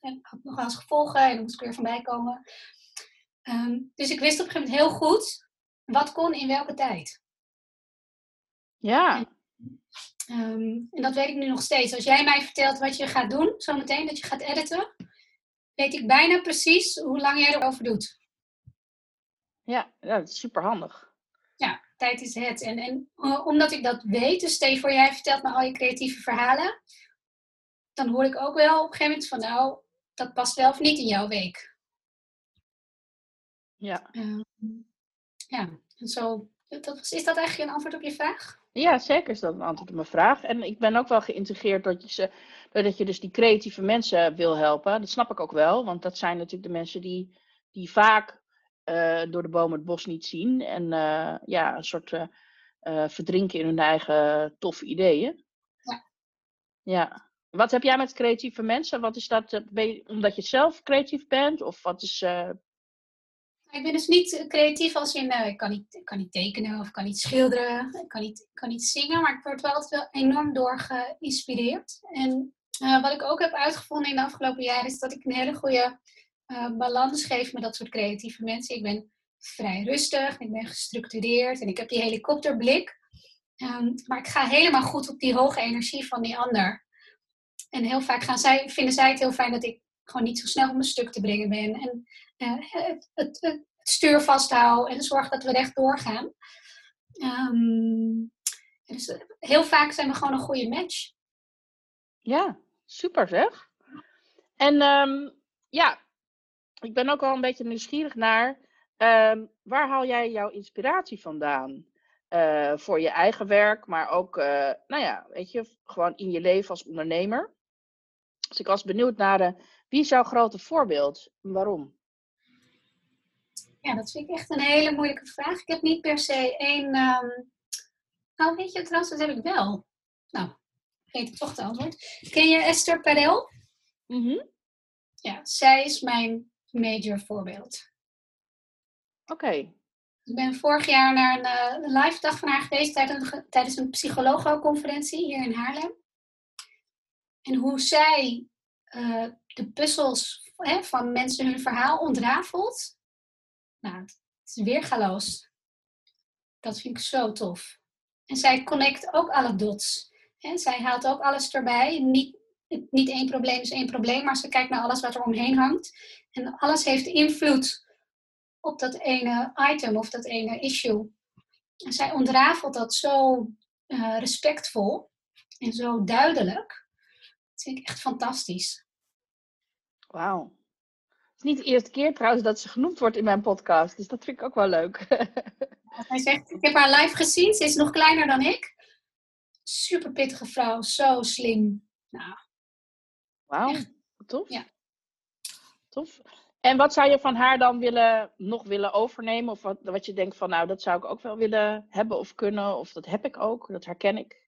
ik 0.01 0.27
had 0.27 0.43
nog 0.43 0.55
wel 0.55 0.65
eens 0.65 0.77
gevolgen 0.77 1.21
en 1.21 1.33
dan 1.35 1.43
moest 1.43 1.55
ik 1.55 1.61
weer 1.61 1.75
van 1.75 1.85
bij 1.85 2.03
komen. 2.03 2.43
Um, 3.43 3.93
dus 3.95 4.11
ik 4.11 4.21
wist 4.21 4.41
op 4.41 4.47
een 4.47 4.53
gegeven 4.53 4.73
moment 4.73 4.91
heel 4.91 5.09
goed 5.09 5.47
wat 5.85 6.13
kon 6.13 6.33
in 6.33 6.47
welke 6.47 6.75
tijd. 6.75 7.23
Ja. 8.77 9.17
En, 9.17 10.41
um, 10.41 10.89
en 10.91 11.03
dat 11.03 11.15
weet 11.15 11.29
ik 11.29 11.37
nu 11.37 11.49
nog 11.49 11.63
steeds. 11.63 11.95
Als 11.95 12.05
jij 12.05 12.25
mij 12.25 12.43
vertelt 12.43 12.79
wat 12.79 12.97
je 12.97 13.07
gaat 13.07 13.31
doen, 13.31 13.55
zometeen 13.57 14.07
dat 14.07 14.19
je 14.19 14.27
gaat 14.27 14.41
editen, 14.41 14.95
weet 15.75 15.95
ik 15.95 16.07
bijna 16.07 16.41
precies 16.41 16.95
hoe 16.95 17.21
lang 17.21 17.41
jij 17.41 17.55
erover 17.55 17.85
doet. 17.85 18.19
Ja, 19.63 19.95
ja 20.01 20.19
dat 20.19 20.29
is 20.29 20.39
super 20.39 20.63
handig 20.63 21.08
tijd 21.99 22.21
is 22.21 22.35
het. 22.35 22.63
En, 22.63 22.79
en 22.79 23.11
uh, 23.17 23.47
omdat 23.47 23.73
ik 23.73 23.83
dat 23.83 24.03
weet, 24.03 24.41
dus 24.41 24.55
stel 24.55 24.77
voor 24.77 24.93
jij 24.93 25.13
vertelt 25.13 25.43
me 25.43 25.51
al 25.51 25.63
je 25.63 25.73
creatieve 25.73 26.21
verhalen, 26.21 26.83
dan 27.93 28.09
hoor 28.09 28.25
ik 28.25 28.41
ook 28.41 28.55
wel 28.55 28.79
op 28.79 28.93
een 28.93 28.97
gegeven 28.97 29.11
moment 29.11 29.29
van 29.29 29.39
nou, 29.39 29.79
dat 30.15 30.35
past 30.35 30.55
wel 30.55 30.71
of 30.71 30.81
niet 30.81 30.99
in 30.99 31.07
jouw 31.07 31.29
week. 31.29 31.77
Ja. 33.77 34.09
Uh, 34.13 34.41
ja, 35.49 35.69
en 35.97 36.09
zo, 36.09 36.49
dat, 36.69 37.13
is 37.13 37.25
dat 37.25 37.37
eigenlijk 37.37 37.69
een 37.69 37.75
antwoord 37.75 37.95
op 37.95 38.03
je 38.03 38.13
vraag? 38.13 38.59
Ja, 38.73 38.99
zeker 38.99 39.31
is 39.31 39.41
dat 39.41 39.55
een 39.55 39.63
antwoord 39.63 39.91
op 39.91 39.95
mijn 39.95 40.07
vraag. 40.07 40.43
En 40.43 40.63
ik 40.63 40.79
ben 40.79 40.97
ook 40.97 41.09
wel 41.09 41.21
geïntegreerd 41.21 41.85
dat 41.85 42.03
je, 42.03 42.09
ze, 42.09 42.31
dat 42.71 42.97
je 42.97 43.05
dus 43.05 43.21
die 43.21 43.31
creatieve 43.31 43.83
mensen 43.83 44.35
wil 44.35 44.57
helpen. 44.57 45.01
Dat 45.01 45.11
snap 45.11 45.31
ik 45.31 45.41
ook 45.41 45.53
wel, 45.53 45.85
want 45.85 46.03
dat 46.03 46.19
zijn 46.19 46.37
natuurlijk 46.37 46.67
de 46.67 46.79
mensen 46.79 47.01
die, 47.01 47.39
die 47.71 47.91
vaak 47.91 48.38
door 49.31 49.43
de 49.43 49.49
bomen 49.49 49.79
het 49.79 49.87
bos 49.87 50.07
niet 50.07 50.25
zien. 50.25 50.61
En 50.61 50.83
uh, 50.83 51.35
ja, 51.45 51.77
een 51.77 51.85
soort 51.85 52.13
uh, 52.13 53.09
verdrinken 53.09 53.59
in 53.59 53.67
hun 53.67 53.79
eigen 53.79 54.57
toffe 54.59 54.85
ideeën. 54.85 55.45
Ja. 55.83 56.05
ja. 56.83 57.31
Wat 57.51 57.71
heb 57.71 57.83
jij 57.83 57.97
met 57.97 58.13
creatieve 58.13 58.63
mensen? 58.63 59.01
Wat 59.01 59.17
is 59.17 59.29
dat? 59.29 59.51
Je, 59.51 60.03
omdat 60.07 60.37
je 60.37 60.43
zelf 60.43 60.83
creatief 60.83 61.27
bent? 61.27 61.63
Of 61.63 61.83
wat 61.83 62.03
is. 62.03 62.23
Ik 63.71 63.83
ben 63.83 63.93
dus 63.93 64.07
niet 64.07 64.45
creatief 64.49 64.97
als 64.97 65.15
in, 65.15 65.47
ik, 65.47 65.57
kan 65.57 65.71
niet, 65.71 65.95
ik 65.95 66.05
kan 66.05 66.19
niet 66.19 66.33
tekenen 66.33 66.81
of 66.81 66.91
kan 66.91 67.05
niet 67.05 67.19
schilderen, 67.19 68.01
ik 68.03 68.09
kan 68.09 68.21
niet, 68.21 68.49
kan 68.55 68.69
niet 68.69 68.83
zingen, 68.83 69.21
maar 69.23 69.37
ik 69.37 69.43
word 69.43 69.61
wel 69.61 69.73
altijd 69.73 69.91
wel 69.91 70.23
enorm 70.23 70.53
door 70.53 70.79
geïnspireerd. 70.79 71.99
En 72.13 72.55
wat 72.79 73.13
ik 73.13 73.23
ook 73.23 73.41
heb 73.41 73.53
uitgevonden 73.53 74.11
in 74.11 74.17
de 74.17 74.23
afgelopen 74.23 74.63
jaren 74.63 74.87
is 74.87 74.99
dat 74.99 75.13
ik 75.13 75.25
een 75.25 75.35
hele 75.35 75.55
goede 75.55 75.99
uh, 76.53 76.77
balans 76.77 77.25
geeft 77.25 77.53
met 77.53 77.63
dat 77.63 77.77
soort 77.77 77.91
creatieve 77.91 78.45
mensen. 78.45 78.77
Ik 78.77 78.83
ben 78.83 79.13
vrij 79.39 79.83
rustig, 79.83 80.39
ik 80.39 80.53
ben 80.53 80.67
gestructureerd 80.67 81.61
en 81.61 81.69
ik 81.69 81.77
heb 81.77 81.89
die 81.89 82.03
helikopterblik. 82.03 82.99
Um, 83.57 83.95
maar 84.07 84.19
ik 84.19 84.27
ga 84.27 84.47
helemaal 84.47 84.83
goed 84.83 85.09
op 85.09 85.19
die 85.19 85.35
hoge 85.35 85.61
energie 85.61 86.07
van 86.07 86.23
die 86.23 86.39
ander. 86.39 86.87
En 87.71 87.85
heel 87.85 88.01
vaak 88.01 88.23
gaan 88.23 88.39
zij, 88.39 88.69
vinden 88.69 88.95
zij 88.95 89.11
het 89.11 89.19
heel 89.19 89.33
fijn 89.33 89.53
dat 89.53 89.65
ik 89.65 89.81
gewoon 90.05 90.27
niet 90.27 90.39
zo 90.39 90.47
snel 90.47 90.67
op 90.67 90.73
mijn 90.73 90.85
stuk 90.85 91.13
te 91.13 91.21
brengen 91.21 91.49
ben. 91.49 91.75
En 91.75 92.07
uh, 92.37 92.73
het, 92.73 93.11
het, 93.15 93.67
stuur 93.83 94.21
vasthouden 94.21 94.95
en 94.95 95.03
zorg 95.03 95.29
dat 95.29 95.43
we 95.43 95.53
recht 95.53 95.75
doorgaan. 95.75 96.33
Um, 97.23 98.33
Dus 98.85 99.09
eh, 99.09 99.21
heel 99.39 99.65
vaak 99.65 99.93
zijn 99.93 100.09
we 100.09 100.15
gewoon 100.15 100.33
een 100.33 100.39
goede 100.39 100.69
match. 100.69 101.13
Ja, 102.21 102.59
super 102.85 103.29
zeg. 103.29 103.69
En 104.57 104.81
ehm, 104.81 105.31
ja, 105.69 106.08
ik 106.81 106.95
ben 106.95 107.09
ook 107.09 107.21
wel 107.21 107.35
een 107.35 107.41
beetje 107.41 107.65
nieuwsgierig 107.65 108.15
naar, 108.15 108.59
ehm, 108.97 109.47
waar 109.63 109.89
haal 109.89 110.07
jij 110.07 110.31
jouw 110.31 110.49
inspiratie 110.49 111.21
vandaan? 111.21 111.87
Eh, 112.29 112.77
voor 112.77 113.01
je 113.01 113.09
eigen 113.11 113.47
werk, 113.47 113.87
maar 113.87 114.09
ook, 114.09 114.37
eh, 114.37 114.73
nou 114.87 115.03
ja, 115.03 115.27
weet 115.31 115.51
je, 115.51 115.77
gewoon 115.85 116.17
in 116.17 116.31
je 116.31 116.41
leven 116.41 116.71
als 116.71 116.85
ondernemer. 116.85 117.55
Dus 118.49 118.59
ik 118.61 118.67
was 118.67 118.85
benieuwd 118.85 119.17
naar, 119.17 119.39
de, 119.39 119.55
wie 119.89 120.01
is 120.01 120.09
jouw 120.09 120.23
grote 120.23 120.59
voorbeeld 120.59 121.31
en 121.43 121.53
waarom? 121.53 121.97
Ja, 123.81 123.95
dat 123.95 124.11
vind 124.11 124.29
ik 124.29 124.37
echt 124.37 124.51
een 124.51 124.61
hele 124.61 124.93
moeilijke 124.93 125.27
vraag. 125.27 125.61
Ik 125.61 125.69
heb 125.69 125.83
niet 125.83 126.01
per 126.01 126.19
se 126.19 126.57
één. 126.57 126.95
ehm, 126.95 127.27
Nou, 128.37 128.57
weet 128.57 128.73
je, 128.73 128.83
trouwens, 128.83 129.11
dat 129.11 129.21
heb 129.21 129.37
ik 129.37 129.43
wel. 129.43 129.87
Nou, 130.31 130.49
vergeet 131.05 131.29
ik 131.29 131.37
toch 131.37 131.49
het 131.49 131.59
antwoord. 131.59 131.97
Ken 132.31 132.49
je 132.49 132.59
Esther 132.63 133.01
Perel? 133.01 133.51
Mhm. 134.07 134.47
Ja, 135.15 135.41
zij 135.45 135.85
is 135.85 136.01
mijn 136.01 136.51
major 136.71 137.21
voorbeeld. 137.21 137.91
Oké, 139.27 139.77
Ik 140.23 140.35
ben 140.35 140.55
vorig 140.55 140.87
jaar 140.87 141.15
naar 141.15 141.39
een, 141.39 141.45
eh, 141.45 142.03
live 142.03 142.21
dag 142.21 142.39
van 142.39 142.49
haar 142.49 142.63
geweest 142.63 142.93
tijdens 142.95 143.33
een, 143.33 143.47
tijdens 143.49 143.77
een 143.77 143.91
psychologo-conferentie 143.91 145.25
hier 145.25 145.45
in 145.45 145.53
Haarlem. 145.53 145.95
En 147.43 147.55
hoe 147.55 147.81
zij 147.81 148.47
eh, 148.85 149.27
de 149.47 149.71
puzzels 149.73 150.51
hè, 150.57 150.83
van 150.83 151.13
mensen 151.13 151.47
hun 151.47 151.61
verhaal 151.61 151.99
ontrafelt. 151.99 152.99
Nou, 153.79 153.97
het 153.97 154.19
is 154.45 154.63
weergaloos. 154.63 155.51
Dat 156.61 156.81
vind 156.81 156.99
ik 156.99 157.05
zo 157.05 157.33
tof. 157.33 157.79
En 158.25 158.37
zij 158.37 158.63
connect 158.63 159.13
ook 159.13 159.29
alle 159.29 159.57
dots. 159.57 160.11
Hè, 160.39 160.59
zij 160.59 160.81
haalt 160.83 161.07
ook 161.07 161.21
alles 161.21 161.51
erbij. 161.51 161.99
Niet, 161.99 162.38
niet 162.69 163.09
één 163.09 163.27
probleem 163.29 163.61
is 163.61 163.71
één 163.71 163.87
probleem, 163.87 164.25
maar 164.25 164.37
ze 164.37 164.49
kijkt 164.49 164.71
naar 164.71 164.83
alles 164.83 165.01
wat 165.01 165.15
er 165.15 165.23
omheen 165.23 165.59
hangt. 165.59 165.99
En 166.31 166.57
alles 166.57 166.85
heeft 166.85 167.07
invloed 167.07 167.87
op 168.61 168.79
dat 168.79 168.95
ene 168.95 169.53
item 169.73 169.97
of 169.97 170.11
dat 170.11 170.25
ene 170.25 170.61
issue. 170.61 171.17
En 171.77 171.93
zij 171.93 172.13
ontrafelt 172.13 172.75
dat 172.75 172.95
zo 172.95 173.47
eh, 173.87 174.19
respectvol 174.19 175.11
en 175.59 175.73
zo 175.73 176.05
duidelijk. 176.05 176.87
Dat 177.53 177.63
vind 177.63 177.79
ik 177.79 177.89
echt 177.89 178.01
fantastisch. 178.01 178.87
wauw. 180.07 180.57
Het 181.07 181.47
is 181.47 181.55
niet 181.55 181.65
de 181.65 181.71
eerste 181.73 181.91
keer 181.91 182.15
trouwens 182.15 182.43
dat 182.43 182.61
ze 182.61 182.69
genoemd 182.69 182.99
wordt 182.99 183.17
in 183.17 183.25
mijn 183.25 183.41
podcast, 183.41 183.97
dus 183.97 184.07
dat 184.07 184.25
vind 184.25 184.39
ik 184.39 184.45
ook 184.45 184.55
wel 184.55 184.69
leuk. 184.69 185.07
Hij 186.09 186.19
zegt, 186.19 186.51
ik 186.51 186.65
heb 186.65 186.75
haar 186.75 187.01
live 187.01 187.17
gezien, 187.17 187.55
ze 187.55 187.65
is 187.65 187.75
nog 187.75 187.91
kleiner 187.91 188.27
dan 188.27 188.41
ik. 188.41 188.75
Super 189.63 190.13
pittige 190.13 190.47
vrouw, 190.47 190.83
zo 190.83 191.23
slim. 191.23 191.89
Nou, 192.09 192.35
Wauw, 193.49 193.75
tof. 194.27 194.49
Ja. 194.49 194.65
Tof. 195.89 196.21
En 196.61 196.77
wat 196.77 196.93
zou 196.93 197.11
je 197.11 197.19
van 197.19 197.35
haar 197.35 197.59
dan 197.59 197.79
willen, 197.79 198.33
nog 198.37 198.63
willen 198.63 198.93
overnemen? 198.93 199.51
Of 199.53 199.63
wat, 199.63 199.79
wat 199.83 200.07
je 200.07 200.13
denkt 200.13 200.37
van, 200.37 200.49
nou, 200.49 200.67
dat 200.67 200.83
zou 200.83 200.99
ik 200.99 201.05
ook 201.05 201.21
wel 201.23 201.37
willen 201.37 201.87
hebben 201.89 202.19
of 202.19 202.35
kunnen. 202.35 202.77
Of 202.79 202.93
dat 202.93 203.07
heb 203.07 203.25
ik 203.25 203.39
ook, 203.39 203.69
dat 203.69 203.85
herken 203.85 204.17
ik. 204.17 204.47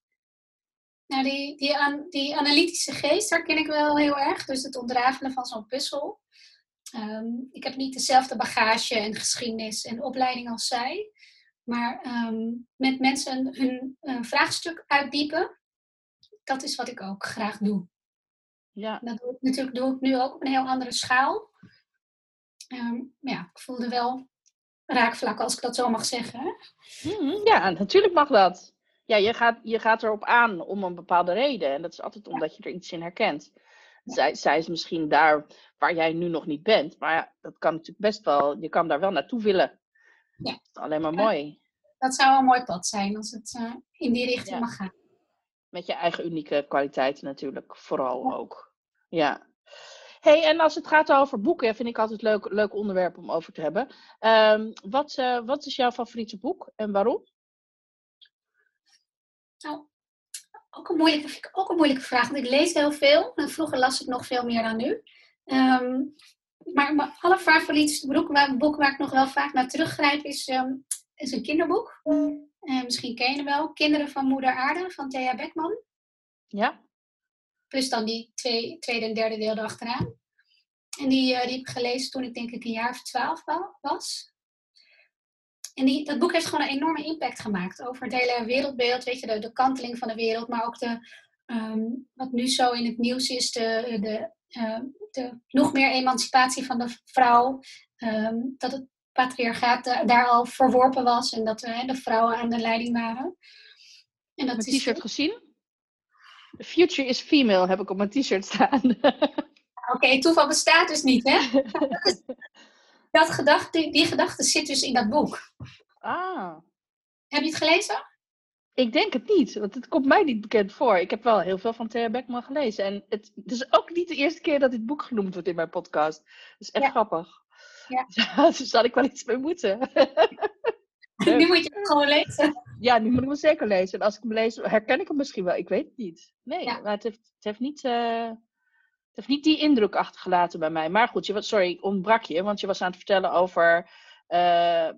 nou 1.07 1.23
die, 1.23 1.57
die, 1.57 1.79
an- 1.79 2.07
die 2.09 2.37
analytische 2.37 2.93
geest 2.93 3.31
herken 3.31 3.57
ik 3.59 3.67
wel 3.67 3.97
heel 3.97 4.19
erg. 4.19 4.45
Dus 4.45 4.63
het 4.63 4.77
ontrafelen 4.77 5.33
van 5.33 5.45
zo'n 5.45 5.67
puzzel. 5.67 6.21
Ehm, 6.93 7.27
ik 7.51 7.65
heb 7.65 7.77
niet 7.77 7.93
dezelfde 7.93 8.37
bagage 8.37 8.99
en 8.99 9.15
geschiedenis 9.15 9.85
en 9.85 10.03
opleiding 10.03 10.51
als 10.51 10.67
zij. 10.67 11.13
Maar 11.63 12.01
ehm, 12.03 12.49
met 12.77 13.01
mensen 13.01 13.57
hun 13.57 13.97
eh, 14.01 14.23
vraagstuk 14.23 14.85
uitdiepen, 14.87 15.59
dat 16.45 16.63
is 16.63 16.75
wat 16.77 16.89
ik 16.89 17.03
ook 17.03 17.25
graag 17.25 17.59
doe. 17.59 17.87
Ja, 18.81 19.01
Dat 19.03 19.19
doe 19.19 19.35
ik, 19.35 19.41
natuurlijk 19.41 19.77
doe 19.77 19.95
ik 19.95 20.01
nu 20.01 20.21
ook 20.21 20.35
op 20.35 20.41
een 20.45 20.51
heel 20.53 20.67
andere 20.67 20.93
schaal. 20.93 21.51
Maar 22.69 23.03
ja, 23.21 23.41
ik 23.53 23.61
voelde 23.61 23.89
wel 23.89 24.29
raakvlakken, 24.87 25.45
als 25.45 25.55
ik 25.55 25.61
dat 25.63 25.75
zo 25.77 25.89
mag 25.89 26.05
zeggen. 26.05 26.57
Mhm, 27.03 27.47
ja 27.47 27.71
natuurlijk 27.71 28.15
mag 28.15 28.29
dat. 28.29 28.75
Ja, 29.05 29.17
je 29.17 29.35
gaat, 29.35 29.59
je 29.63 29.79
gaat 29.79 30.03
erop 30.03 30.25
aan 30.25 30.61
om 30.61 30.83
een 30.85 30.95
bepaalde 30.95 31.33
reden. 31.33 31.71
En 31.73 31.83
dat 31.83 31.93
is 31.93 32.03
altijd 32.03 32.27
omdat 32.29 32.57
je 32.57 32.63
er 32.63 32.71
iets 32.71 32.93
in 32.93 33.03
herkent. 33.03 33.53
Zij, 34.05 34.35
zij 34.35 34.59
is 34.59 34.69
misschien 34.69 35.09
daar 35.09 35.47
waar 35.79 35.95
jij 35.95 36.13
nu 36.13 36.29
nog 36.29 36.47
niet 36.47 36.63
bent. 36.63 36.99
Maar 36.99 37.15
ja, 37.15 37.33
dat 37.41 37.59
kan 37.59 37.73
natuurlijk 37.73 38.01
best 38.01 38.25
wel. 38.25 38.59
Je 38.61 38.69
kan 38.69 38.89
daar 38.89 39.01
wel 39.01 39.11
naartoe 39.11 39.43
willen. 39.43 39.81
Ja. 40.37 40.53
Dat 40.53 40.61
is 40.75 40.83
alleen 40.83 41.01
maar 41.01 41.13
mooi. 41.15 41.61
Dat 41.99 42.15
zou 42.15 42.39
een 42.39 42.45
mooi 42.45 42.63
pad 42.65 42.87
zijn 42.87 43.17
als 43.17 43.31
het 43.31 43.55
eh, 43.59 43.75
in 43.93 44.13
die 44.13 44.27
richting 44.27 44.55
Ja. 44.55 44.59
mag 44.59 44.77
gaan. 44.77 44.93
Met 45.69 45.87
je 45.87 45.93
eigen 45.93 46.27
unieke 46.27 46.65
kwaliteiten 46.69 47.25
natuurlijk, 47.25 47.77
vooral 47.77 48.35
ook. 48.35 48.70
Ja. 49.11 49.49
hey, 50.21 50.45
en 50.45 50.61
als 50.61 50.75
het 50.75 50.87
gaat 50.87 51.13
over 51.13 51.41
boeken, 51.41 51.75
vind 51.75 51.89
ik 51.89 51.99
altijd 51.99 52.23
leuk, 52.23 52.53
leuk 52.53 52.75
onderwerp 52.75 53.19
om 53.19 53.31
over 53.31 53.53
te 53.53 53.61
hebben. 53.61 53.89
Ehm, 54.19 54.73
wat, 54.83 55.15
eh, 55.17 55.41
wat 55.45 55.67
is 55.67 55.77
jouw 55.77 55.91
favoriete 55.91 56.39
boek 56.39 56.71
en 56.77 56.93
waarom? 56.93 57.25
Nou, 59.59 59.87
ook 60.71 60.89
een 60.89 60.97
moeilijke, 60.97 61.29
vind 61.29 61.45
ik 61.45 61.59
ook 61.59 61.69
een 61.69 61.77
moeilijke 61.77 62.03
vraag, 62.03 62.29
want 62.29 62.45
ik 62.45 62.51
lees 62.51 62.75
heel 62.75 62.93
veel. 62.93 63.35
En 63.35 63.49
vroeger 63.49 63.79
las 63.79 64.01
ik 64.01 64.07
nog 64.07 64.27
veel 64.27 64.45
meer 64.45 64.63
dan 64.63 64.77
nu. 64.77 65.03
Ehm, 65.45 66.03
maar 66.73 66.95
mijn 66.95 67.13
allerfavorietste 67.21 68.07
boek 68.07 68.29
waar, 68.33 68.57
boek 68.57 68.77
waar 68.77 68.93
ik 68.93 68.99
nog 68.99 69.11
wel 69.11 69.27
vaak 69.27 69.53
naar 69.53 69.69
teruggrijp 69.69 70.25
is, 70.25 70.49
ehm, 70.49 70.73
is 71.15 71.33
een 71.33 71.43
kinderboek. 71.43 72.01
Eh, 72.61 72.83
misschien 72.83 73.15
ken 73.15 73.31
je 73.31 73.37
hem 73.37 73.45
wel. 73.45 73.73
Kinderen 73.73 74.09
van 74.09 74.27
Moeder 74.27 74.55
Aarde 74.55 74.91
van 74.91 75.09
Thea 75.09 75.35
Beckman. 75.37 75.79
Ja? 76.47 76.81
Plus 77.71 77.89
dan 77.89 78.05
die 78.05 78.31
twee, 78.35 78.79
tweede 78.79 79.07
en 79.07 79.15
derde 79.15 79.39
deel 79.39 79.57
erachteraan. 79.57 80.15
En 81.01 81.09
die, 81.09 81.35
eh, 81.35 81.43
die 81.43 81.51
heb 81.51 81.61
ik 81.61 81.69
gelezen 81.69 82.11
toen 82.11 82.23
ik 82.25 82.35
denk 82.35 82.51
ik 82.51 82.65
een 82.65 82.71
jaar 82.73 82.91
of 82.91 83.03
twaalf 83.03 83.45
wa- 83.45 83.77
was. 83.81 84.33
En 85.75 85.85
die, 85.87 86.05
dat 86.05 86.19
boek 86.19 86.33
heeft 86.33 86.47
gewoon 86.47 86.67
een 86.67 86.75
enorme 86.75 87.05
impact 87.05 87.41
gemaakt 87.41 87.83
over 87.83 88.03
het 88.05 88.13
hele 88.13 88.45
wereldbeeld, 88.45 89.05
weet 89.05 89.21
je, 89.21 89.27
de, 89.27 89.39
de 89.39 89.53
kanteling 89.53 89.99
van 89.99 90.09
de 90.09 90.15
wereld, 90.15 90.49
maar 90.49 90.65
ook 90.67 90.79
de, 90.79 90.99
ehm, 91.47 91.81
wat 92.15 92.33
nu 92.33 92.47
zo 92.49 92.71
in 92.71 92.87
het 92.87 92.99
nieuws 92.99 93.29
is, 93.29 93.51
de, 93.53 93.99
de, 94.01 94.31
ehm, 94.49 94.85
de 95.11 95.39
nog 95.49 95.73
meer 95.73 95.91
emancipatie 95.91 96.65
van 96.65 96.79
de 96.79 96.97
vrouw. 97.05 97.61
ehm, 97.97 98.37
dat 98.57 98.73
het 98.73 98.87
patriarchaat 99.13 99.85
da- 99.85 100.05
daar 100.05 100.27
al 100.27 100.45
verworpen 100.47 101.05
was 101.05 101.33
en 101.33 101.45
dat 101.45 101.63
eh, 101.63 101.87
de 101.87 101.95
vrouwen 101.95 102.37
aan 102.37 102.49
de 102.51 102.59
leiding 102.59 102.93
waren. 102.93 103.37
En 104.35 104.47
dat 104.47 104.67
is 104.67 104.79
t-shirt 104.79 105.01
gezien? 105.01 105.50
The 106.57 106.65
future 106.65 107.09
is 107.09 107.21
female 107.21 107.67
heb 107.67 107.81
ik 107.81 107.91
op 107.91 107.97
mijn 107.97 108.11
t-shirt 108.11 108.45
staan. 108.45 108.81
Oké, 109.95 110.19
toeval 110.21 110.47
bestaat 110.47 110.89
dus 110.89 111.03
niet, 111.03 111.29
hè? 111.29 111.39
Dat 113.11 113.31
gedachte, 113.31 113.89
die, 113.91 114.07
gedachte 114.07 114.43
zit 114.43 114.67
dus 114.67 114.83
in 114.83 114.95
dat 114.95 115.09
boek. 115.09 115.53
ah. 115.99 116.57
Heb 117.29 117.43
je 117.43 117.49
het 117.49 117.57
gelezen? 117.57 118.05
Ik 118.75 118.93
denk 118.93 119.13
het 119.13 119.29
niet, 119.29 119.55
want 119.55 119.75
het 119.75 119.89
komt 119.89 120.05
mij 120.07 120.23
niet 120.23 120.41
bekend 120.41 120.73
voor. 120.73 120.99
Ik 120.99 121.11
heb 121.11 121.23
wel 121.25 121.41
heel 121.41 121.59
veel 121.59 121.73
van 121.73 121.89
Thea 121.89 122.11
Beckman 122.11 122.43
gelezen. 122.43 122.85
En 122.85 123.05
het, 123.09 123.33
het 123.35 123.53
is 123.53 123.73
ook 123.73 123.91
niet 123.91 124.09
de 124.09 124.15
eerste 124.15 124.41
keer 124.41 124.59
dat 124.59 124.71
dit 124.71 124.87
boek 124.87 125.03
genoemd 125.03 125.33
wordt 125.33 125.49
in 125.49 125.55
mijn 125.55 125.71
podcast. 125.71 126.19
Dat 126.25 126.57
is 126.59 126.71
echt 126.71 126.85
Ja. 126.85 126.91
grappig. 126.91 127.29
Ja. 127.89 128.07
dus 128.57 128.71
daar 128.71 128.81
had 128.81 128.85
ik 128.91 128.95
wel 128.95 129.05
iets 129.05 129.25
mee 129.25 129.37
moeten. 129.37 129.79
Nu 131.25 131.47
moet 131.47 131.57
je 131.65 131.71
het 131.75 131.87
gewoon 131.89 132.09
lezen. 132.09 132.63
ja, 132.81 132.99
nu 132.99 133.11
moet 133.11 133.23
ik 133.23 133.29
hem 133.29 133.37
zeker 133.37 133.67
lezen. 133.67 133.99
En 133.99 134.05
als 134.05 134.17
ik 134.17 134.23
hem 134.23 134.33
lees, 134.33 134.57
herken 134.57 135.01
ik 135.01 135.09
hem 135.09 135.17
misschien 135.17 135.45
wel. 135.45 135.55
Ik 135.57 135.69
weet 135.69 135.85
het 135.85 135.97
niet. 135.97 136.33
Nee, 136.43 136.65
Ja. 136.65 136.79
maar 136.81 136.93
het 136.93 137.03
heeft, 137.03 137.19
het, 137.35 137.45
heeft 137.45 137.61
niet, 137.61 137.85
eh, 137.85 138.29
het 138.29 139.15
heeft 139.15 139.29
niet 139.29 139.45
die 139.45 139.59
indruk 139.59 139.95
achtergelaten 139.95 140.61
bij 140.61 140.71
mij. 140.71 140.89
Maar 140.89 141.09
goed, 141.09 141.27
je, 141.27 141.43
sorry, 141.43 141.71
ik 141.71 141.85
ontbrak 141.85 142.23
je. 142.23 142.43
Want 142.43 142.61
je 142.61 142.67
was 142.67 142.81
aan 142.83 142.87
het 142.89 142.97
vertellen 142.97 143.33
over 143.33 143.91
eh, 144.27 144.89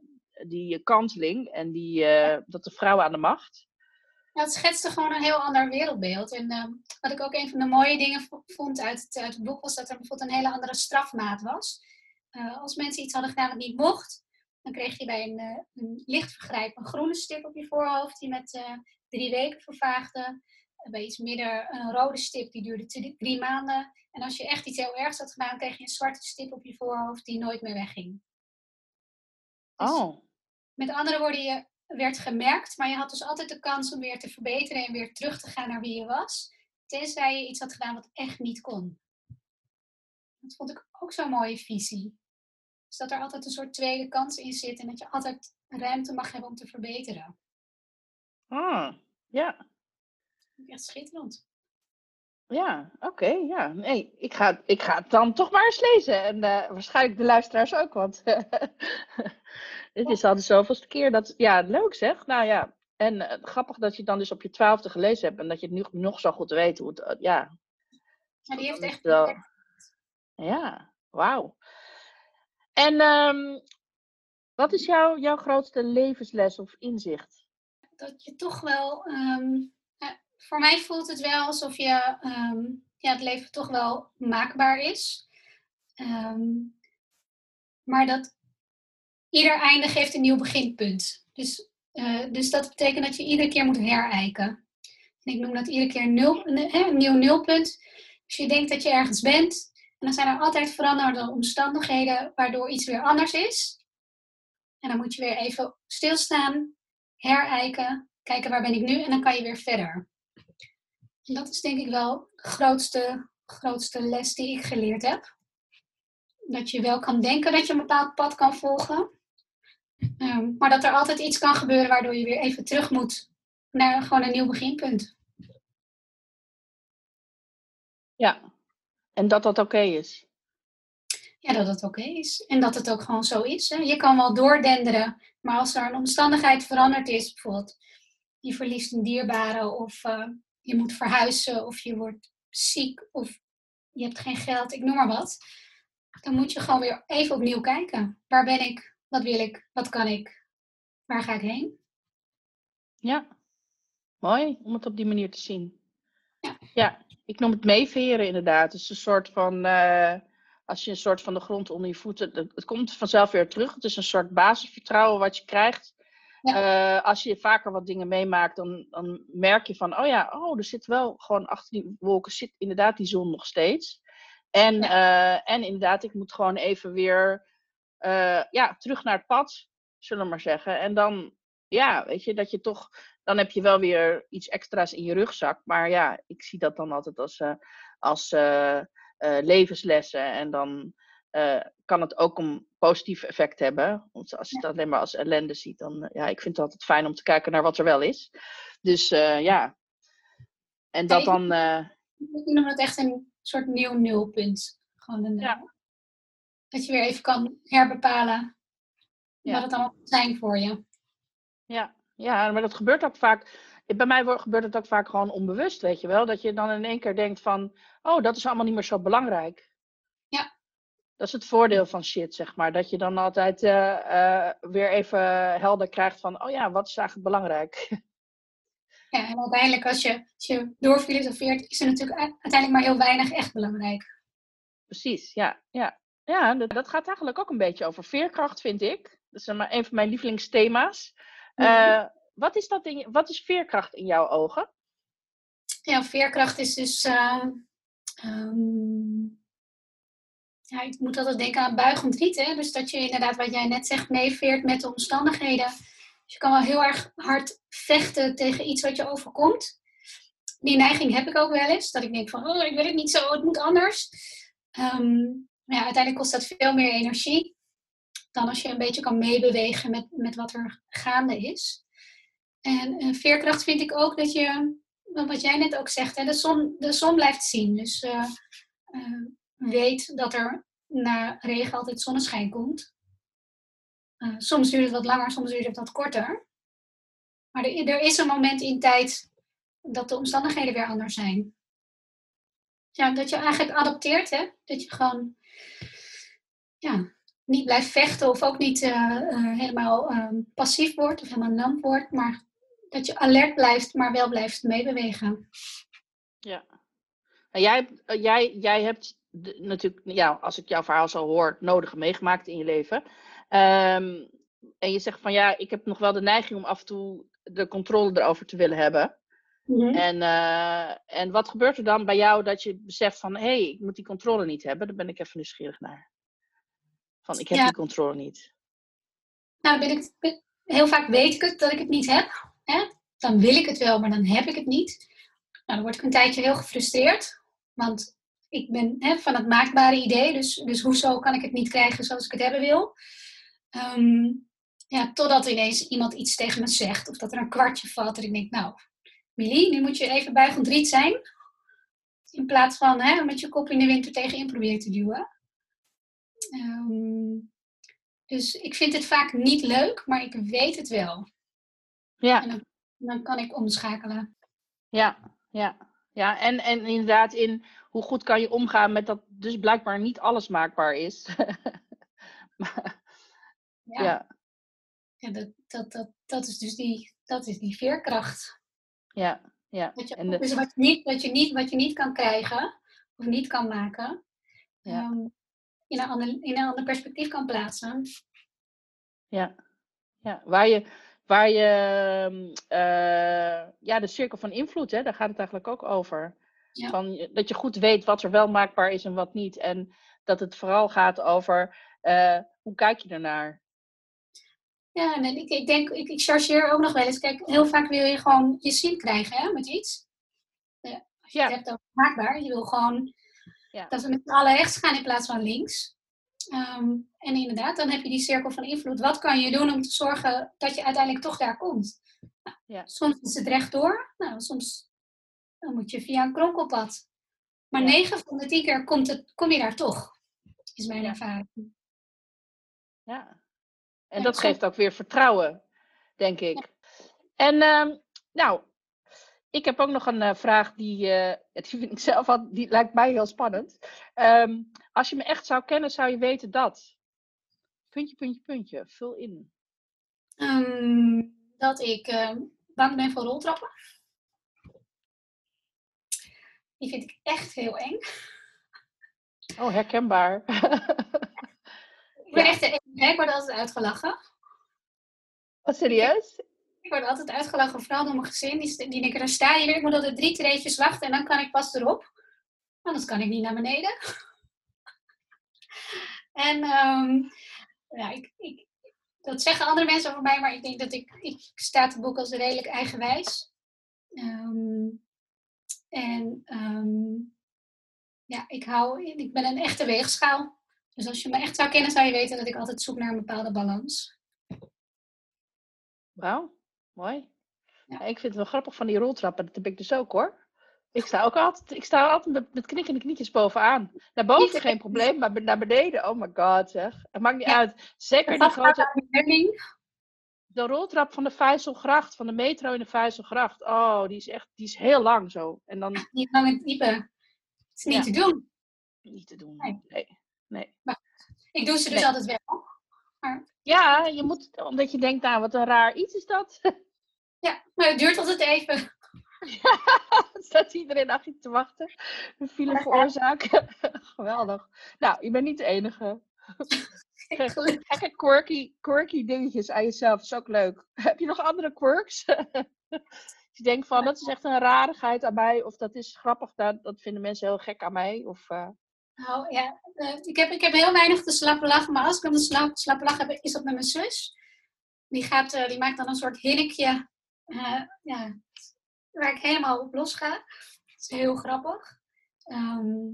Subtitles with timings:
[0.47, 1.49] die kanteling.
[1.49, 3.67] En die, eh, dat de vrouwen aan de macht.
[4.33, 6.35] Ja, het schetste gewoon een heel ander wereldbeeld.
[6.35, 6.47] En
[7.01, 9.61] wat ik ook een van de mooie dingen vo- vond uit het, uit het boek,
[9.61, 11.81] was dat er bijvoorbeeld een hele andere strafmaat was.
[12.31, 14.25] Eh, als mensen iets hadden gedaan wat niet mocht,
[14.62, 18.18] dan kreeg je bij een, eh, een licht vergrijp een groene stip op je voorhoofd
[18.18, 18.72] die met eh,
[19.09, 20.42] drie weken vervaagde.
[20.90, 23.92] Bij iets midden een rode stip die duurde drie, drie maanden.
[24.11, 26.64] En als je echt iets heel ergs had gedaan, kreeg je een zwarte stip op
[26.64, 28.20] je voorhoofd die nooit meer wegging.
[29.77, 30.25] Dus Oh,
[30.75, 34.18] met andere woorden, je werd gemerkt, maar je had dus altijd de kans om weer
[34.18, 36.55] te verbeteren en weer terug te gaan naar wie je was.
[36.87, 39.01] Tenzij je iets had gedaan wat echt niet kon.
[40.38, 42.18] Dat vond ik ook zo'n mooie visie.
[42.92, 46.12] Dus dat er altijd een soort tweede kans in zit en dat je altijd ruimte
[46.12, 47.38] mag hebben om te verbeteren.
[48.48, 48.94] ah.
[49.28, 49.66] Ja.
[50.66, 51.46] Echt schitterend.
[52.46, 53.26] Ja, oké.
[53.26, 53.68] ja.
[53.68, 56.24] Nee, ik ga, ik ga het dan toch maar eens lezen.
[56.24, 58.22] En uh, waarschijnlijk de luisteraars ook, want
[59.94, 61.11] dit is al de zoveelste keer.
[61.11, 62.26] Dat, ja, leuk zeg.
[62.26, 65.40] Nou ja, en uh, grappig dat je het dan dus op je twaalfde gelezen hebt
[65.40, 67.59] en dat je het nu nog zo goed weet hoe het, uh, ja.
[68.42, 69.37] Ja, die heeft echt wel...
[70.35, 71.57] Ja, wauw.
[72.73, 73.63] En um,
[74.55, 77.47] wat is jouw, jouw grootste levensles of inzicht?
[77.97, 79.75] Dat je toch wel um,
[80.37, 85.29] voor mij voelt het wel alsof je, um, ja, het leven toch wel maakbaar is.
[87.83, 88.37] Maar dat
[89.31, 91.27] ieder einde geeft een nieuw beginpunt.
[91.33, 94.67] Dus, uh, dus dat betekent dat je iedere keer moet herijken.
[95.23, 97.79] En ik noem dat iedere keer nul, een nieuw nulpunt.
[98.27, 99.72] Dus je denkt dat je ergens bent.
[100.03, 103.85] En dan zijn er altijd veranderde omstandigheden waardoor iets weer anders is.
[104.79, 106.75] En dan moet je weer even stilstaan,
[107.17, 110.09] herijken, kijken waar ben ik nu en dan kan je weer verder.
[111.23, 115.37] Dat is denk ik wel de grootste, grootste les die ik geleerd heb.
[116.49, 119.11] Dat je wel kan denken dat je een bepaald pad kan volgen.
[120.19, 123.31] Um, maar dat er altijd iets kan gebeuren waardoor je weer even terug moet
[123.71, 125.17] naar gewoon een nieuw beginpunt.
[128.15, 128.52] Ja,
[129.12, 130.27] en dat dat oké is.
[131.38, 132.40] Ja, dat het oké is.
[132.46, 133.68] En dat het ook gewoon zo is.
[133.68, 133.77] Hè.
[133.77, 137.77] Je kan wel doordenderen, maar als er een omstandigheid veranderd is, bijvoorbeeld
[138.40, 140.29] je verliest een dierbare of uh,
[140.61, 143.40] je moet verhuizen of je wordt ziek of
[143.92, 145.38] je hebt geen geld, ik noem maar wat.
[146.20, 148.22] Dan moet je gewoon weer even opnieuw kijken.
[148.29, 148.96] Waar ben ik?
[149.09, 149.68] Wat wil ik?
[149.72, 150.46] Wat kan ik?
[151.05, 151.81] Waar ga ik heen?
[152.96, 153.27] Ja,
[154.18, 155.81] mooi om het op die manier te zien.
[156.40, 158.73] Ja, ja ik noem het meeveren inderdaad.
[158.73, 160.14] Het is een soort van, uh,
[160.64, 163.49] als je een soort van de grond onder je voeten, het, het komt vanzelf weer
[163.49, 163.75] terug.
[163.75, 165.95] Het is een soort basisvertrouwen wat je krijgt.
[166.40, 166.97] Ja.
[166.99, 170.59] Uh, als je vaker wat dingen meemaakt, dan, dan merk je van, oh ja, oh,
[170.59, 174.01] er zit wel gewoon achter die wolken zit inderdaad die zon nog steeds.
[174.51, 175.35] En, ja.
[175.35, 177.47] uh, en inderdaad, ik moet gewoon even weer
[178.51, 179.68] ja, terug naar het pad,
[179.99, 180.81] zullen we maar zeggen.
[180.81, 181.35] En dan,
[181.68, 182.88] ja, weet je, dat je toch,
[183.25, 185.61] dan heb je wel weer iets extra's in je rugzak.
[185.65, 187.43] Maar ja, ik zie dat dan altijd als,
[187.99, 188.31] als
[189.41, 190.33] levenslessen.
[190.33, 190.95] En dan
[191.85, 194.09] kan het ook een positief effect hebben.
[194.13, 196.85] Want als je het alleen maar als ellende ziet, dan ja, ik vind het altijd
[196.85, 198.31] fijn om te kijken naar wat er wel is.
[198.81, 199.77] Dus ja.
[200.91, 201.53] En dat dan.
[202.19, 204.81] Ik noem het echt een soort nieuw nulpunt.
[204.95, 205.73] Gewoon een, ja.
[206.69, 208.57] Dat je weer even kan herbepalen
[209.41, 209.53] ja.
[209.53, 210.85] wat het allemaal zijn voor je.
[211.65, 211.97] Ja.
[212.23, 213.71] Ja, maar dat gebeurt ook vaak.
[213.87, 216.27] Bij mij gebeurt het ook vaak gewoon onbewust, weet je wel.
[216.27, 218.99] Dat je dan in één keer denkt van, oh, dat is allemaal niet meer zo
[218.99, 219.71] belangrijk.
[220.29, 220.57] Ja.
[221.17, 222.73] Dat is het voordeel van shit, zeg maar.
[222.73, 225.21] Dat je dan altijd uh, uh, weer even
[225.61, 227.89] helder krijgt van, oh ja, wat is eigenlijk belangrijk?
[229.11, 233.31] Ja, en uiteindelijk als je, als je doorfilosofeert, is er natuurlijk uiteindelijk maar heel weinig
[233.31, 234.23] echt belangrijk.
[234.87, 235.63] Precies, ja.
[235.71, 239.19] Ja, ja dat, dat gaat eigenlijk ook een beetje over veerkracht, vind ik.
[239.31, 241.15] Dat is maar een van mijn lievelingsthema's.
[241.55, 242.01] -hmm.
[242.01, 244.71] uh, wat, is dat in, wat is veerkracht in jouw ogen?
[245.83, 247.05] Ja, veerkracht is dus...
[248.25, 249.41] Um,
[250.62, 252.37] ja, ik moet altijd denken aan buigend riet.
[252.37, 252.55] Hè?
[252.55, 255.67] Dus dat je inderdaad, wat jij net zegt, meeveert met de omstandigheden.
[256.25, 259.81] Dus je kan wel heel erg hard vechten tegen iets wat je overkomt.
[260.61, 261.91] Die neiging heb ik ook wel eens.
[261.91, 264.09] Dat ik denk van, oh, ik wil het niet zo, het moet anders.
[264.79, 267.57] Um, ja, uiteindelijk kost dat veel meer energie.
[268.33, 271.85] Dan als je een beetje kan meebewegen met, met wat er gaande is.
[272.61, 276.77] En veerkracht vind ik ook dat je, wat jij net ook zegt, hè, de, zon,
[276.79, 277.77] de zon blijft zien.
[277.77, 278.29] Dus uh,
[278.90, 282.95] uh, weet dat er na regen altijd zonneschijn komt.
[284.18, 286.47] Uh, soms duurt het wat langer, soms duurt het wat korter.
[287.51, 289.31] Maar er, er, is een moment in tijd
[289.81, 291.55] dat de omstandigheden weer anders zijn.
[292.90, 294.51] Ja, dat je eigenlijk adopteert, hè?
[294.64, 295.37] Dat je gewoon
[296.79, 297.12] ja,
[297.44, 301.81] niet blijft vechten of ook niet uh, uh, helemaal um, passief wordt of helemaal nam
[301.81, 302.44] wordt, maar
[302.88, 305.48] dat je alert blijft, maar wel blijft meebewegen.
[306.40, 306.64] Ja.
[307.52, 307.88] Nou, jij,
[308.20, 312.59] jij, jij hebt de, natuurlijk, ja, als ik jouw verhaal zo hoor, nodige meegemaakt in
[312.59, 312.96] je leven.
[313.48, 314.31] Um,
[314.78, 317.24] en je zegt van ja, ik heb nog wel de neiging om af en toe
[317.42, 319.16] de controle erover te willen hebben.
[319.64, 319.94] Mhm.
[319.94, 323.68] En, uh, en wat gebeurt er dan bij jou dat je beseft van hé, hey,
[323.68, 324.87] ik moet die controle niet hebben?
[324.87, 326.12] Daar ben ik even nieuwsgierig naar.
[327.23, 327.65] Van ik heb Ja.
[327.65, 328.53] die controle niet.
[329.61, 332.53] Nou, ben ik, ben- heel vaak weet ik het dat ik het niet heb.
[332.65, 332.85] Hè?
[333.19, 335.07] Dan wil ik het wel, maar dan heb ik het niet.
[335.53, 337.41] Nou, dan word ik een tijdje heel gefrustreerd.
[337.73, 338.17] Want
[338.49, 340.33] ik ben hè, van het maakbare idee.
[340.33, 342.95] Dus, dus hoezo kan ik het niet krijgen zoals ik het hebben wil?
[343.71, 344.33] Ehm,
[344.87, 347.09] ja, totdat ineens iemand iets tegen me zegt.
[347.09, 348.17] Of dat er een kwartje valt.
[348.19, 348.75] En ik denk, nou,
[349.35, 351.21] Millie, nu moet je even buigend riet zijn.
[352.31, 355.29] In plaats van hè, met je kop in de winter tegenin proberen te duwen.
[356.50, 357.38] Ehm,
[358.26, 361.28] dus ik vind het vaak niet leuk, maar ik weet het wel.
[362.16, 362.42] Ja.
[362.42, 362.64] En dan,
[362.96, 364.37] dan kan ik omschakelen.
[364.88, 365.90] Ja, ja.
[366.14, 370.20] Ja, en, en inderdaad in hoe goed kan je omgaan met dat dus blijkbaar niet
[370.20, 371.28] alles maakbaar is.
[372.57, 373.02] maar,
[373.83, 374.26] Ja, ja,
[375.16, 378.61] ja dat, dat, dat, dat, is dus die, dat is die veerkracht.
[379.09, 379.90] ja, ja.
[379.94, 382.12] Dat je, En de- dus wat je, niet, wat, je niet, wat je niet kan
[382.12, 382.81] krijgen,
[383.16, 384.24] of niet kan maken,
[384.81, 385.02] Ja.
[385.02, 385.26] ehm,
[385.92, 388.02] in, een ander, in een ander perspectief kan plaatsen.
[389.28, 389.55] Ja,
[390.18, 390.42] ja.
[390.44, 390.87] Waar je,
[391.26, 395.83] waar je ehm, eh, ja, de cirkel van invloed, hè, daar gaat het eigenlijk ook
[395.83, 396.37] over.
[396.72, 396.88] Ja.
[396.88, 399.57] Van, dat je goed weet wat er wel maakbaar is en wat niet.
[399.57, 403.62] En dat het vooral gaat over eh, hoe kijk je ernaar.
[404.92, 407.18] Ja, en ik, ik denk, ik, ik chargeer ook nog wel eens.
[407.18, 410.07] Kijk, heel vaak wil je gewoon je zin krijgen hè, met iets.
[410.81, 411.44] Eh, als je Ja.
[411.44, 413.14] het hebt over maakbaar, je wil gewoon
[413.73, 413.87] Ja.
[413.89, 415.97] dat we met z'n allen rechts gaan in plaats van links.
[416.49, 419.01] Ehm, en inderdaad, dan heb je die cirkel van invloed.
[419.01, 422.01] Wat kan je doen om te zorgen dat je uiteindelijk toch daar komt?
[422.43, 422.87] Nou, Ja.
[422.87, 424.91] Soms is het rechtdoor, nou, soms
[425.59, 427.09] dan moet je via een kronkelpad.
[427.69, 427.89] Maar Ja.
[427.89, 430.17] 9 van de 10 keer komt het, kom je daar toch,
[430.75, 431.49] is mijn ervaring.
[433.03, 433.41] Ja.
[434.09, 435.65] En dat geeft ook weer vertrouwen,
[436.17, 436.73] denk ik.
[437.37, 437.97] En ehm,
[438.33, 438.63] nou,
[439.53, 441.37] ik heb ook nog een eh, vraag die, eh,
[441.71, 443.79] die vind ik zelf al, die lijkt mij heel spannend.
[444.15, 444.62] Ehm,
[444.93, 446.97] als je me echt zou kennen, zou je weten dat.
[447.88, 448.85] Puntje, puntje, puntje.
[448.87, 449.53] Vul in.
[450.37, 451.23] Ehm,
[451.57, 452.41] dat ik ehm,
[452.75, 453.71] bang ben voor roltrappen.
[456.79, 457.99] Die vind ik echt heel eng.
[459.59, 460.43] Oh, herkenbaar.
[462.25, 464.19] Ik ben echt word altijd uitgelachen.
[465.62, 466.41] Wat serieus?
[466.83, 468.59] Ik word altijd uitgelachen, vooral door mijn gezin.
[468.59, 469.77] Die, die denken, sta je weer.
[469.77, 472.12] Ik moet altijd drie treetjes wachten en dan kan ik pas erop.
[472.83, 473.90] Anders kan ik niet naar beneden.
[476.49, 477.23] en ehm,
[477.88, 478.66] ja, ik, ik,
[479.21, 482.18] dat zeggen andere mensen over mij, maar ik denk dat ik, ik sta te boek
[482.18, 483.53] als redelijk eigenwijs.
[484.14, 484.88] Ehm,
[485.88, 487.14] en ehm,
[488.25, 490.61] ja, ik, hou, ik ben een echte weegschaal.
[490.95, 493.09] Dus als je me echt zou kennen, zou je weten dat ik altijd zoek naar
[493.09, 494.18] een bepaalde balans.
[496.12, 496.55] Wauw,
[496.92, 497.31] mooi.
[497.87, 497.96] Ja.
[498.00, 499.46] Ik vind het wel grappig van die roltrappen.
[499.46, 500.40] Dat heb ik dus ook hoor.
[500.92, 503.92] Ik sta ook altijd, ik sta altijd met, met knikkende knietjes bovenaan.
[504.14, 506.94] Naar boven geen probleem, maar naar beneden, oh my god zeg.
[507.11, 507.57] Het maakt niet Ja.
[507.57, 507.94] uit.
[507.96, 509.02] Zeker die grote,
[510.46, 513.62] de roltrap van de Vijzelgracht, van de metro in de Vijzelgracht.
[513.62, 515.61] Oh, die is echt, die is heel lang zo.
[515.64, 516.85] En dan Niet lang diepe.
[516.85, 517.09] Het
[517.74, 518.02] is niet Ja.
[518.02, 518.50] te doen.
[519.02, 519.57] niet te doen.
[519.57, 519.81] Nee.
[519.88, 520.18] Nee.
[520.48, 520.74] nee.
[521.52, 522.07] Ik doe ze dus Nee.
[522.07, 522.64] altijd wel.
[523.63, 526.61] Ja, je moet, omdat je denkt, nou wat een raar iets is dat.
[527.39, 528.93] Ja, maar het duurt altijd even.
[530.49, 531.93] Staat iedereen achter je te wachten?
[532.39, 533.69] Een file veroorzaken.
[534.17, 534.69] Geweldig.
[534.99, 536.21] Nou, je bent niet de enige.
[537.15, 540.85] Gekke quirky, quirky dingetjes aan jezelf is ook leuk.
[540.95, 542.25] Heb je nog andere quirks?
[543.53, 545.63] je denkt van, dat is echt een rarigheid aan mij.
[545.63, 548.23] Of dat is grappig, dat, dat vinden mensen heel gek aan mij.
[548.25, 548.69] Of, eh,
[549.27, 551.93] Nou ja, eh, ik, heb, ik heb heel weinig te slappe lachen.
[551.93, 554.35] Maar als ik dan een slap, slappe lach heb, is dat met mijn zus.
[555.09, 557.09] Die, gaat, eh, die maakt dan een soort hinnikje.
[557.45, 558.37] eh, ja,
[559.11, 560.31] waar ik helemaal op los ga.
[560.31, 561.99] Dat is heel grappig.
[562.43, 563.07] Ehm,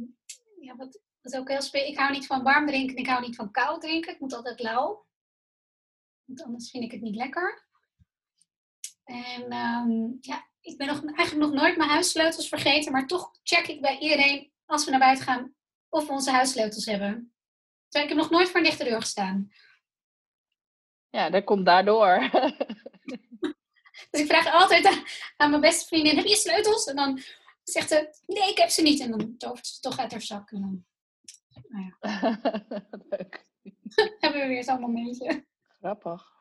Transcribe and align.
ja, 0.61 0.77
wat, 0.77 1.01
wat 1.21 1.37
ook 1.37 1.49
heel 1.49 1.63
spe- 1.63 1.87
Ik 1.89 1.99
hou 1.99 2.11
niet 2.13 2.27
van 2.27 2.43
warm 2.43 2.67
drinken. 2.67 2.97
Ik 2.97 3.07
hou 3.07 3.21
niet 3.21 3.37
van 3.37 3.51
koud 3.51 3.81
drinken. 3.81 4.13
Ik 4.13 4.21
moet 4.21 4.35
altijd 4.35 4.61
lauw. 4.61 5.07
Want 6.25 6.43
anders 6.43 6.71
vind 6.71 6.85
ik 6.85 6.91
het 6.91 7.01
niet 7.01 7.17
lekker. 7.17 7.67
En 9.05 9.51
ehm, 9.51 9.91
ja, 10.21 10.49
ik 10.61 10.77
ben 10.79 10.87
nog, 10.87 11.05
eigenlijk 11.05 11.51
nog 11.51 11.61
nooit 11.61 11.77
mijn 11.77 11.91
huissleutels 11.91 12.49
vergeten. 12.49 12.93
Maar 12.93 13.07
toch 13.07 13.31
check 13.43 13.67
ik 13.67 13.81
bij 13.81 13.99
iedereen 13.99 14.53
als 14.67 14.85
we 14.85 14.91
naar 14.91 15.01
buiten 15.01 15.25
gaan 15.25 15.55
of 15.89 16.07
we 16.07 16.13
onze 16.13 16.31
huissleutels 16.31 16.85
hebben. 16.85 17.33
Terwijl 17.89 18.11
ik 18.11 18.17
heb 18.17 18.25
nog 18.25 18.31
nooit 18.31 18.49
voor 18.49 18.61
een 18.61 18.77
deur 18.77 19.01
gestaan. 19.01 19.53
ja, 21.11 21.31
dat 21.31 21.45
komt 21.45 21.67
daardoor. 21.67 22.19
Dus 24.11 24.21
ik 24.21 24.27
vraag 24.27 24.53
altijd 24.53 24.87
aan, 24.87 25.03
aan 25.37 25.51
mijn 25.51 25.63
beste 25.63 25.87
vriendin, 25.87 26.17
heb 26.17 26.27
je 26.27 26.37
sleutels? 26.37 26.87
En 26.87 26.97
dan 26.97 27.21
zegt 27.63 27.89
ze, 27.89 28.15
nee, 28.27 28.51
ik 28.51 28.59
heb 28.59 28.69
ze 28.69 28.83
niet. 28.83 29.01
En 29.01 29.11
dan 29.11 29.37
tovert 29.37 29.67
ze 29.67 29.81
toch 29.81 29.99
uit 29.99 30.11
haar 30.11 30.23
zak. 30.23 30.51
En 30.51 30.61
dan 30.61 30.85
leuk. 33.11 33.47
hebben 34.21 34.41
we 34.41 34.47
weer 34.47 34.65
zo'n 34.65 34.81
momentje. 34.81 35.45
Grappig. 35.79 36.37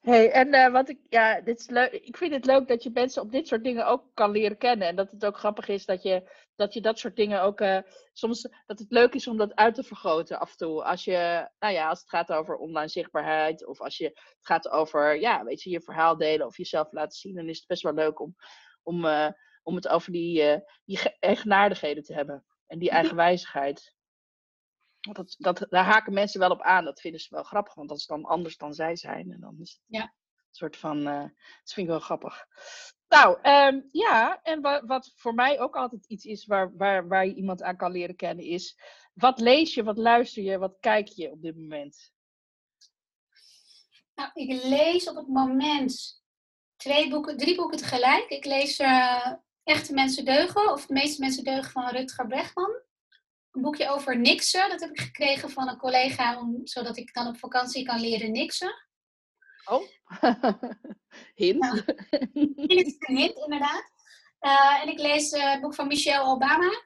Hey, 0.00 0.30
en 0.30 0.52
eh, 0.52 0.72
wat 0.72 0.88
ik, 0.88 0.98
ja, 1.08 1.40
dit 1.40 1.60
is 1.60 1.68
leuk. 1.68 1.92
Ik 1.92 2.16
vind 2.16 2.32
het 2.32 2.44
leuk 2.44 2.68
dat 2.68 2.82
je 2.82 2.90
mensen 2.92 3.22
op 3.22 3.32
dit 3.32 3.46
soort 3.46 3.64
dingen 3.64 3.86
ook 3.86 4.04
kan 4.14 4.30
leren 4.30 4.58
kennen. 4.58 4.88
En 4.88 4.96
dat 4.96 5.10
het 5.10 5.24
ook 5.24 5.36
grappig 5.36 5.68
is 5.68 5.84
dat 5.84 6.02
je 6.02 6.30
dat, 6.60 6.74
je 6.74 6.80
dat 6.80 6.98
soort 6.98 7.16
dingen 7.16 7.42
ook, 7.42 7.60
eh, 7.60 7.78
soms, 8.12 8.42
dat 8.66 8.78
het 8.78 8.90
leuk 8.90 9.14
is 9.14 9.26
om 9.26 9.36
dat 9.36 9.54
uit 9.54 9.74
te 9.74 9.82
vergroten 9.82 10.40
af 10.40 10.50
en 10.50 10.56
toe. 10.56 10.84
Als 10.84 11.04
je, 11.04 11.48
nou 11.58 11.74
ja, 11.74 11.88
als 11.88 12.00
het 12.00 12.08
gaat 12.08 12.32
over 12.32 12.56
online 12.56 12.88
zichtbaarheid. 12.88 13.66
Of 13.66 13.80
als 13.80 13.96
je, 13.96 14.04
het 14.04 14.38
gaat 14.40 14.68
over, 14.68 15.20
ja, 15.20 15.44
weet 15.44 15.62
je, 15.62 15.70
je 15.70 15.80
verhaal 15.80 16.16
delen 16.16 16.46
of 16.46 16.56
jezelf 16.56 16.92
laten 16.92 17.18
zien. 17.18 17.34
Dan 17.34 17.48
is 17.48 17.58
het 17.58 17.66
best 17.66 17.82
wel 17.82 17.92
leuk 17.94 18.20
om, 18.20 18.34
om, 18.82 19.04
eh, 19.04 19.28
om 19.62 19.74
het 19.74 19.88
over 19.88 20.12
die, 20.12 20.42
eh, 20.42 20.60
die 20.84 20.96
ge- 20.96 21.16
eigenaardigheden 21.20 22.02
te 22.02 22.14
hebben. 22.14 22.44
En 22.66 22.78
die 22.78 22.90
eigenwijzigheid. 22.90 23.94
Want 25.00 25.16
dat, 25.16 25.36
dat, 25.38 25.70
daar 25.70 25.84
haken 25.84 26.12
mensen 26.12 26.40
wel 26.40 26.50
op 26.50 26.62
aan. 26.62 26.84
Dat 26.84 27.00
vinden 27.00 27.20
ze 27.20 27.34
wel 27.34 27.42
grappig, 27.42 27.74
want 27.74 27.88
dat 27.88 27.98
is 27.98 28.06
dan 28.06 28.24
anders 28.24 28.56
dan 28.56 28.74
zij 28.74 28.96
zijn. 28.96 29.32
En 29.32 29.40
dan 29.40 29.56
is 29.60 29.70
het 29.72 29.82
Ja. 29.86 30.14
Soort 30.56 30.76
van. 30.76 31.06
eh, 31.06 31.20
dat 31.22 31.72
vind 31.72 31.86
ik 31.86 31.92
wel 31.92 32.00
grappig. 32.00 32.46
Nou, 33.08 33.38
ehm, 33.42 33.80
ja, 33.90 34.42
en 34.42 34.60
wa- 34.60 34.84
wat 34.86 35.12
voor 35.16 35.34
mij 35.34 35.60
ook 35.60 35.76
altijd 35.76 36.06
iets 36.06 36.24
is 36.24 36.46
waar, 36.46 36.76
waar, 36.76 37.08
waar 37.08 37.26
je 37.26 37.34
iemand 37.34 37.62
aan 37.62 37.76
kan 37.76 37.92
leren 37.92 38.16
kennen, 38.16 38.44
is 38.44 38.78
wat 39.14 39.40
lees 39.40 39.74
je, 39.74 39.82
wat 39.84 39.98
luister 39.98 40.42
je, 40.42 40.58
wat 40.58 40.76
kijk 40.80 41.08
je 41.08 41.30
op 41.30 41.42
dit 41.42 41.56
moment? 41.56 42.12
Nou, 44.14 44.30
ik 44.34 44.62
lees 44.64 45.08
op 45.08 45.16
het 45.16 45.28
moment 45.28 46.22
twee 46.76 47.08
boeken, 47.10 47.36
drie 47.36 47.56
boeken 47.56 47.78
tegelijk. 47.78 48.28
Ik 48.28 48.44
lees 48.44 48.78
uh, 48.80 49.32
Echte 49.64 49.92
Mensen 49.94 50.24
Deugen, 50.24 50.72
of 50.72 50.86
De 50.86 50.92
meeste 50.92 51.20
Mensen 51.20 51.44
Deugen 51.44 51.70
van 51.72 51.88
Rutger 51.88 52.26
Bregman. 52.26 52.80
Een 53.50 53.62
boekje 53.62 53.88
over 53.88 54.18
niksen, 54.18 54.68
dat 54.68 54.80
heb 54.80 54.90
ik 54.90 55.00
gekregen 55.00 55.50
van 55.50 55.68
een 55.68 55.76
collega, 55.78 56.38
om, 56.40 56.60
zodat 56.66 56.96
ik 56.96 57.14
dan 57.14 57.26
op 57.26 57.36
vakantie 57.38 57.84
kan 57.84 58.00
leren 58.00 58.32
niksen. 58.32 58.88
Oh, 59.64 59.88
hint. 61.34 61.64
Ja. 61.64 61.74
Dit 62.66 62.86
is 62.86 62.94
een 62.98 63.16
hint, 63.16 63.36
inderdaad. 63.36 63.92
Uh, 64.40 64.82
en 64.82 64.88
ik 64.88 64.98
lees 64.98 65.32
uh, 65.32 65.52
het 65.52 65.60
boek 65.60 65.74
van 65.74 65.86
Michelle 65.86 66.24
Obama. 66.24 66.84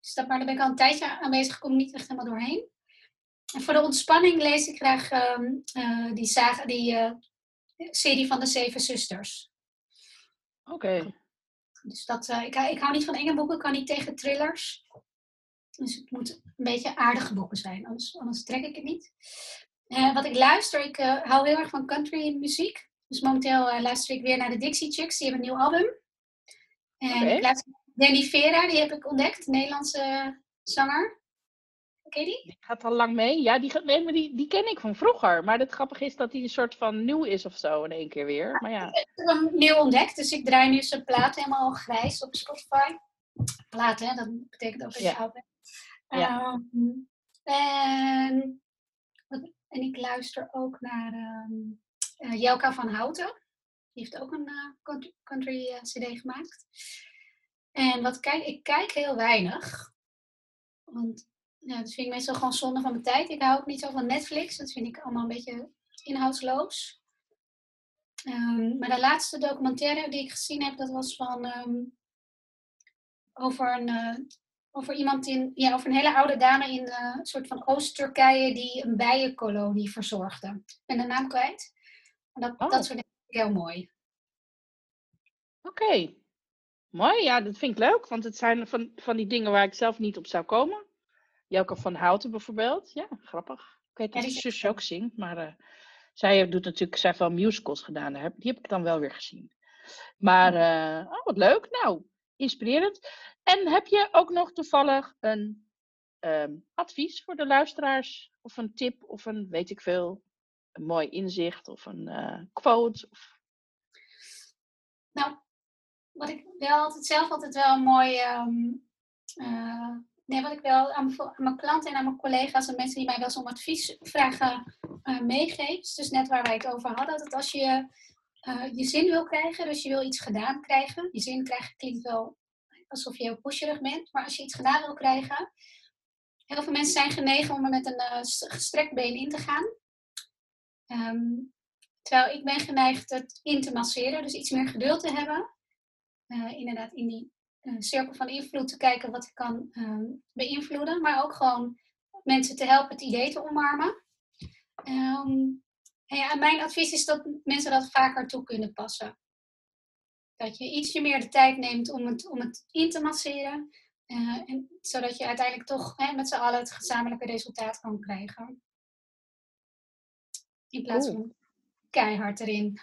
Dus 0.00 0.14
dat, 0.14 0.28
maar 0.28 0.36
daar 0.36 0.46
ben 0.46 0.54
ik 0.54 0.60
al 0.60 0.68
een 0.68 0.76
tijdje 0.76 1.20
aan 1.20 1.30
bezig, 1.30 1.54
ik 1.54 1.60
kom 1.60 1.76
niet 1.76 1.94
echt 1.94 2.08
helemaal 2.08 2.30
doorheen. 2.30 2.68
En 3.54 3.62
voor 3.62 3.74
de 3.74 3.82
ontspanning 3.82 4.42
lees 4.42 4.66
ik 4.66 4.76
graag 4.76 5.36
um, 5.36 5.62
uh, 5.76 6.12
die, 6.12 6.26
saga, 6.26 6.64
die 6.64 6.96
serie 7.76 8.26
van 8.26 8.40
de 8.40 8.46
Zeven 8.46 8.80
Zusters. 8.80 9.52
Oké. 10.64 10.74
Okay. 10.74 11.14
Dus 11.82 12.04
dat, 12.04 12.28
ik, 12.28 12.54
ik 12.54 12.78
hou 12.78 12.92
niet 12.92 13.04
van 13.04 13.14
enge 13.14 13.34
boeken, 13.34 13.54
ik 13.54 13.62
kan 13.62 13.72
niet 13.72 13.86
tegen 13.86 14.14
thrillers. 14.14 14.86
Dus 15.70 15.94
het 15.94 16.10
moet 16.10 16.30
een 16.30 16.64
beetje 16.64 16.96
aardige 16.96 17.34
boeken 17.34 17.56
zijn, 17.56 17.86
anders, 17.86 18.18
anders 18.18 18.44
trek 18.44 18.64
ik 18.64 18.74
het 18.74 18.84
niet. 18.84 19.12
Uh, 19.96 20.14
wat 20.14 20.24
ik 20.24 20.36
luister, 20.36 20.84
ik 20.84 20.98
uh, 20.98 21.22
hou 21.22 21.48
heel 21.48 21.58
erg 21.58 21.68
van 21.68 21.86
country 21.86 22.36
muziek. 22.38 22.88
Dus 23.08 23.20
momenteel 23.20 23.74
uh, 23.74 23.80
luister 23.80 24.14
ik 24.14 24.22
weer 24.22 24.36
naar 24.36 24.50
de 24.50 24.56
Dixie 24.56 24.92
Chicks, 24.92 25.18
die 25.18 25.28
hebben 25.28 25.46
een 25.46 25.54
nieuw 25.54 25.64
album. 25.64 25.94
En 26.98 27.10
okay. 27.10 27.36
ik 27.36 27.42
luister 27.42 27.72
Danny 27.84 28.22
Vera, 28.22 28.66
die 28.66 28.78
heb 28.78 28.92
ik 28.92 29.10
ontdekt, 29.10 29.46
Nederlandse 29.46 30.36
zanger. 30.62 31.22
Ken 32.08 32.24
je 32.24 32.30
die? 32.30 32.42
Die 32.44 32.56
gaat 32.60 32.84
al 32.84 32.92
lang 32.92 33.14
mee. 33.14 33.42
Ja, 33.42 33.58
die, 33.58 33.82
nee, 33.82 34.04
maar 34.04 34.12
die, 34.12 34.36
die 34.36 34.46
ken 34.46 34.70
ik 34.70 34.80
van 34.80 34.96
vroeger. 34.96 35.44
Maar 35.44 35.58
het 35.58 35.72
grappige 35.72 36.04
is 36.04 36.16
dat 36.16 36.32
hij 36.32 36.42
een 36.42 36.48
soort 36.48 36.74
van 36.74 37.04
nieuw 37.04 37.24
is 37.24 37.46
of 37.46 37.56
zo 37.56 37.84
in 37.84 37.90
één 37.90 38.08
keer 38.08 38.26
weer. 38.26 38.58
Maar 38.60 38.70
ja. 38.70 38.86
Ik 38.88 39.12
heb 39.14 39.26
hem 39.26 39.48
nieuw 39.52 39.76
ontdekt, 39.76 40.16
dus 40.16 40.30
ik 40.30 40.44
draai 40.44 40.70
nu 40.70 40.82
zijn 40.82 41.04
plaat 41.04 41.36
helemaal 41.36 41.72
grijs 41.72 42.24
op 42.24 42.34
Spotify. 42.34 42.96
Plaat, 43.68 44.00
hè? 44.00 44.14
Dat 44.14 44.48
betekent 44.50 44.84
ook 44.84 44.92
dat 44.92 45.02
je 45.02 45.08
ja. 45.08 45.14
oud 45.14 45.32
bent. 45.32 45.46
Ja. 46.08 46.52
Um, 46.52 47.08
en, 47.42 48.62
en 49.74 49.82
ik 49.82 49.96
luister 49.96 50.48
ook 50.52 50.80
naar 50.80 51.12
um, 51.12 51.82
uh, 52.18 52.40
Jelka 52.40 52.72
van 52.72 52.88
Houten. 52.88 53.42
Die 53.92 54.04
heeft 54.04 54.18
ook 54.18 54.32
een 54.32 54.48
uh, 54.48 55.10
country, 55.22 55.68
uh, 55.68 55.80
CD 55.80 56.20
gemaakt. 56.20 56.66
En 57.70 58.02
wat 58.02 58.20
kijk, 58.20 58.44
ik 58.44 58.62
kijk 58.62 58.92
heel 58.92 59.16
weinig. 59.16 59.92
Want 60.84 61.28
ja, 61.58 61.78
dat 61.78 61.94
vind 61.94 62.06
ik 62.06 62.12
meestal 62.12 62.34
gewoon 62.34 62.52
zonde 62.52 62.80
van 62.80 62.90
mijn 62.90 63.02
tijd. 63.02 63.28
Ik 63.28 63.42
hou 63.42 63.60
ook 63.60 63.66
niet 63.66 63.80
zo 63.80 63.90
van 63.90 64.06
Netflix. 64.06 64.56
Dat 64.56 64.72
vind 64.72 64.86
ik 64.86 64.98
allemaal 64.98 65.22
een 65.22 65.28
beetje 65.28 65.70
inhoudsloos. 66.02 67.02
Um, 68.24 68.78
maar 68.78 68.88
de 68.88 69.00
laatste 69.00 69.38
documentaire 69.38 70.10
die 70.10 70.20
ik 70.20 70.30
gezien 70.30 70.62
heb, 70.62 70.76
dat 70.76 70.90
was 70.90 71.16
van 71.16 71.44
um, 71.44 71.98
over 73.32 73.80
een, 73.80 74.26
over 74.76 74.94
iemand 74.94 75.26
in, 75.26 75.50
ja, 75.54 75.74
over 75.74 75.86
een 75.86 75.96
hele 75.96 76.16
oude 76.16 76.36
dame 76.36 76.64
in 76.64 76.86
uh, 76.86 77.14
een 77.18 77.26
soort 77.26 77.46
van 77.46 77.66
Oost-Turkije 77.66 78.54
die 78.54 78.84
een 78.84 78.96
bijenkolonie 78.96 79.90
verzorgde. 79.90 80.62
Ik 80.66 80.80
ben 80.86 80.98
de 80.98 81.04
naam 81.06 81.28
kwijt. 81.28 81.72
Maar 82.32 82.48
dat, 82.48 82.60
Oh. 82.60 82.70
dat 82.70 82.84
soort 82.84 82.98
dingen 82.98 83.14
vind 83.26 83.44
heel 83.44 83.52
mooi. 83.52 83.90
Oké. 85.62 86.14
Mooi, 86.88 87.22
ja, 87.22 87.40
dat 87.40 87.58
vind 87.58 87.72
ik 87.72 87.78
leuk. 87.78 88.08
Want 88.08 88.24
het 88.24 88.36
zijn 88.36 88.66
van, 88.66 88.92
van 88.96 89.16
die 89.16 89.26
dingen 89.26 89.50
waar 89.50 89.64
ik 89.64 89.74
zelf 89.74 89.98
niet 89.98 90.16
op 90.16 90.26
zou 90.26 90.44
komen. 90.44 90.86
Jelke 91.46 91.76
van 91.76 91.94
Houten 91.94 92.30
bijvoorbeeld. 92.30 92.92
Ja, 92.92 93.08
grappig. 93.22 93.60
Ik 93.90 93.98
weet 93.98 94.14
Ja, 94.14 94.20
dat 94.20 94.28
die 94.28 94.36
ook 94.36 94.42
zus 94.42 94.66
ook 94.66 94.80
zingt. 94.80 95.16
Maar 95.16 95.36
eh, 95.36 95.54
zij 96.12 96.48
doet 96.48 96.64
natuurlijk, 96.64 96.98
zij 96.98 97.08
heeft 97.10 97.22
wel 97.22 97.30
musicals 97.30 97.82
gedaan. 97.82 98.12
Die 98.12 98.52
heb 98.52 98.58
ik 98.58 98.68
dan 98.68 98.82
wel 98.82 98.98
weer 98.98 99.10
gezien. 99.12 99.52
Maar, 100.16 100.54
eh, 100.54 101.06
oh, 101.12 101.24
wat 101.24 101.36
leuk. 101.36 101.68
Nou, 101.82 102.02
inspirerend. 102.36 103.08
En 103.44 103.68
heb 103.68 103.86
je 103.86 104.08
ook 104.12 104.30
nog 104.30 104.52
toevallig 104.52 105.14
een 105.20 105.68
ehm, 106.18 106.54
advies 106.74 107.24
voor 107.24 107.34
de 107.34 107.46
luisteraars? 107.46 108.32
Of 108.40 108.56
een 108.56 108.74
tip 108.74 109.02
of 109.02 109.24
een, 109.24 109.48
weet 109.50 109.70
ik 109.70 109.80
veel, 109.80 110.22
een 110.72 110.84
mooi 110.84 111.08
inzicht 111.08 111.68
of 111.68 111.86
een 111.86 112.08
eh, 112.08 112.40
quote? 112.52 113.06
Of... 113.10 113.38
Nou, 115.12 115.36
wat 116.12 116.28
ik 116.28 116.46
wel 116.58 116.78
altijd 116.78 117.06
zelf 117.06 117.30
altijd 117.30 117.54
wel 117.54 117.78
mooi. 117.78 118.18
ehm, 118.18 118.72
eh, 119.34 119.96
nee, 120.24 120.42
wat 120.42 120.52
ik 120.52 120.60
wel 120.60 120.92
aan 120.92 121.14
mijn, 121.36 121.56
klanten 121.56 121.90
en 121.90 121.96
aan 121.96 122.04
mijn 122.04 122.16
collega's 122.16 122.68
en 122.68 122.76
mensen 122.76 122.96
die 122.96 123.06
mij 123.06 123.16
wel 123.16 123.24
eens 123.24 123.36
om 123.36 123.46
advies 123.46 123.96
vragen 124.00 124.76
eh, 125.02 125.20
meegeef. 125.20 125.94
Dus 125.94 126.10
net 126.10 126.28
waar 126.28 126.42
wij 126.42 126.54
het 126.54 126.66
over 126.66 126.90
hadden. 126.90 127.18
Dat 127.18 127.34
als 127.34 127.52
je 127.52 127.88
je 128.72 128.84
zin 128.84 129.04
wil 129.04 129.24
krijgen, 129.24 129.66
dus 129.66 129.82
je 129.82 129.88
wil 129.88 130.02
iets 130.02 130.20
gedaan 130.20 130.60
krijgen. 130.60 131.08
Je 131.12 131.20
zin 131.20 131.44
krijgen 131.44 131.76
klinkt 131.76 132.02
wel 132.02 132.36
alsof 132.94 133.16
je 133.16 133.22
heel 133.22 133.40
pusherig 133.40 133.80
bent. 133.80 134.12
Maar 134.12 134.24
als 134.24 134.36
je 134.36 134.42
iets 134.42 134.54
gedaan 134.54 134.80
wil 134.80 134.94
krijgen. 134.94 135.52
Heel 136.46 136.62
veel 136.62 136.72
mensen 136.72 136.92
zijn 136.92 137.10
genegen 137.10 137.54
om 137.54 137.64
er 137.64 137.70
met 137.70 137.86
een 137.86 137.98
eh, 137.98 138.18
gestrekt 138.50 138.94
been 138.94 139.14
in 139.14 139.28
te 139.28 139.38
gaan. 139.38 139.64
Ehm, 140.86 141.32
terwijl 142.02 142.38
ik 142.38 142.44
ben 142.44 142.60
geneigd 142.60 143.10
het 143.10 143.40
in 143.42 143.60
te 143.60 143.72
masseren. 143.72 144.22
Dus 144.22 144.32
iets 144.32 144.50
meer 144.50 144.68
geduld 144.68 145.00
te 145.00 145.12
hebben. 145.12 145.54
Eh, 146.26 146.52
inderdaad 146.52 146.92
in 146.92 147.08
die 147.08 147.32
eh, 147.60 147.74
cirkel 147.78 148.14
van 148.14 148.28
invloed 148.28 148.68
te 148.68 148.76
kijken 148.76 149.10
wat 149.10 149.26
ik 149.26 149.34
kan 149.34 149.68
ehm, 149.70 150.04
beïnvloeden. 150.32 151.00
Maar 151.00 151.24
ook 151.24 151.34
gewoon 151.34 151.78
mensen 152.22 152.56
te 152.56 152.64
helpen 152.64 152.90
het 152.90 153.02
idee 153.02 153.32
te 153.32 153.48
omarmen. 153.48 154.04
Ehm, 154.74 155.52
en 156.06 156.16
ja, 156.16 156.34
mijn 156.34 156.60
advies 156.60 156.92
is 156.92 157.04
dat 157.04 157.28
mensen 157.44 157.70
dat 157.70 157.90
vaker 157.90 158.26
toe 158.26 158.44
kunnen 158.44 158.72
passen. 158.72 159.18
Dat 160.36 160.58
je 160.58 160.64
ietsje 160.64 161.00
meer 161.00 161.20
de 161.20 161.28
tijd 161.28 161.56
neemt 161.58 161.90
om 161.90 162.06
het, 162.06 162.28
om 162.30 162.40
het 162.40 162.64
in 162.70 162.90
te 162.90 163.00
masseren. 163.00 163.70
eh, 164.06 164.42
en, 164.46 164.68
zodat 164.80 165.16
je 165.16 165.26
uiteindelijk 165.26 165.66
toch 165.68 165.96
hè, 165.96 166.12
met 166.12 166.28
z'n 166.28 166.34
allen 166.34 166.58
het 166.58 166.72
gezamenlijke 166.72 167.26
resultaat 167.26 167.80
kan 167.80 168.00
krijgen. 168.00 168.62
In 170.68 170.82
plaats 170.82 171.06
van 171.08 171.34
keihard 171.90 172.40
erin. 172.40 172.80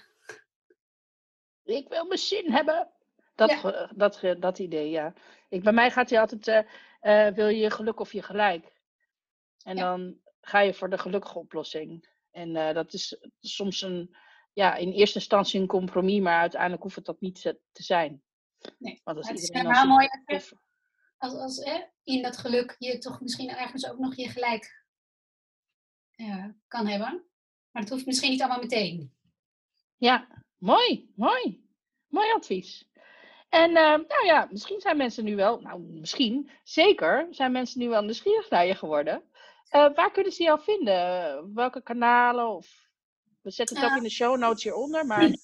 Ik 1.64 1.90
wil 1.90 2.06
mijn 2.06 2.20
zin 2.20 2.52
hebben. 2.52 2.90
Dat, 3.36 3.50
Ja. 3.50 3.92
dat, 3.96 4.22
dat 4.40 4.60
idee, 4.60 4.90
ja. 4.90 5.14
Ik, 5.50 5.64
bij 5.64 5.74
mij 5.74 5.92
gaat 5.92 6.10
hij 6.10 6.20
altijd, 6.20 6.48
eh, 6.48 7.28
eh, 7.28 7.34
wil 7.36 7.48
je 7.48 7.58
je 7.60 7.72
geluk 7.72 8.00
of 8.00 8.14
je 8.14 8.22
gelijk? 8.24 8.74
En 9.64 9.76
Ja. 9.78 9.84
dan 9.84 10.20
ga 10.42 10.60
je 10.60 10.74
voor 10.74 10.90
de 10.90 10.98
gelukkige 10.98 11.40
oplossing. 11.40 12.10
En 12.32 12.54
dat 12.54 12.94
is 12.94 13.18
soms 13.40 13.82
een, 13.82 14.16
ja, 14.54 14.76
in 14.76 14.92
eerste 14.92 15.20
instantie 15.20 15.60
een 15.60 15.68
compromis, 15.68 16.20
maar 16.20 16.40
uiteindelijk 16.40 16.84
hoeft 16.84 16.96
het 16.96 17.06
dat 17.06 17.22
niet 17.22 17.42
te 17.42 17.60
te 17.72 17.84
zijn. 17.84 18.22
Nee, 18.78 19.02
Want 19.04 19.18
als 19.18 19.28
het 19.28 19.40
is 19.40 19.50
helemaal 19.50 19.88
mooi 19.88 20.08
als, 21.18 21.34
als 21.34 21.66
hè, 21.66 21.82
in 22.04 22.22
dat 22.22 22.38
geluk 22.38 22.76
je 22.80 22.98
toch 22.98 23.22
misschien 23.22 23.50
ergens 23.50 23.90
ook 23.90 23.98
nog 23.98 24.16
je 24.16 24.30
gelijk 24.30 24.86
eh, 26.16 26.46
kan 26.68 26.88
hebben. 26.88 27.26
Maar 27.72 27.82
dat 27.82 27.92
hoeft 27.92 28.06
misschien 28.06 28.32
niet 28.32 28.42
allemaal 28.42 28.62
meteen. 28.62 29.14
Ja, 29.98 30.28
mooi, 30.58 31.12
mooi. 31.16 31.70
Mooi 32.08 32.32
advies. 32.32 32.90
En 33.50 33.70
eh, 33.70 33.98
nou 34.08 34.26
ja, 34.26 34.48
misschien 34.52 34.82
zijn 34.82 34.98
mensen 34.98 35.24
nu 35.24 35.36
wel, 35.36 35.62
nou 35.62 35.82
misschien, 35.82 36.50
zeker, 36.64 37.28
zijn 37.30 37.52
mensen 37.52 37.80
nu 37.80 37.90
wel 37.90 38.02
nieuwsgierig 38.02 38.50
naar 38.50 38.66
je 38.66 38.76
geworden. 38.76 39.24
Eh, 39.70 39.94
waar 39.96 40.12
kunnen 40.12 40.32
ze 40.32 40.44
jou 40.44 40.62
vinden? 40.62 41.54
Welke 41.54 41.82
kanalen? 41.82 42.48
Of... 42.48 42.91
We 43.42 43.52
zetten 43.52 43.76
het 43.76 43.86
ook 43.86 43.92
Eh, 43.92 43.98
in 43.98 44.04
de 44.04 44.10
show 44.10 44.38
notes 44.38 44.64
hieronder, 44.64 45.06
maar 45.06 45.36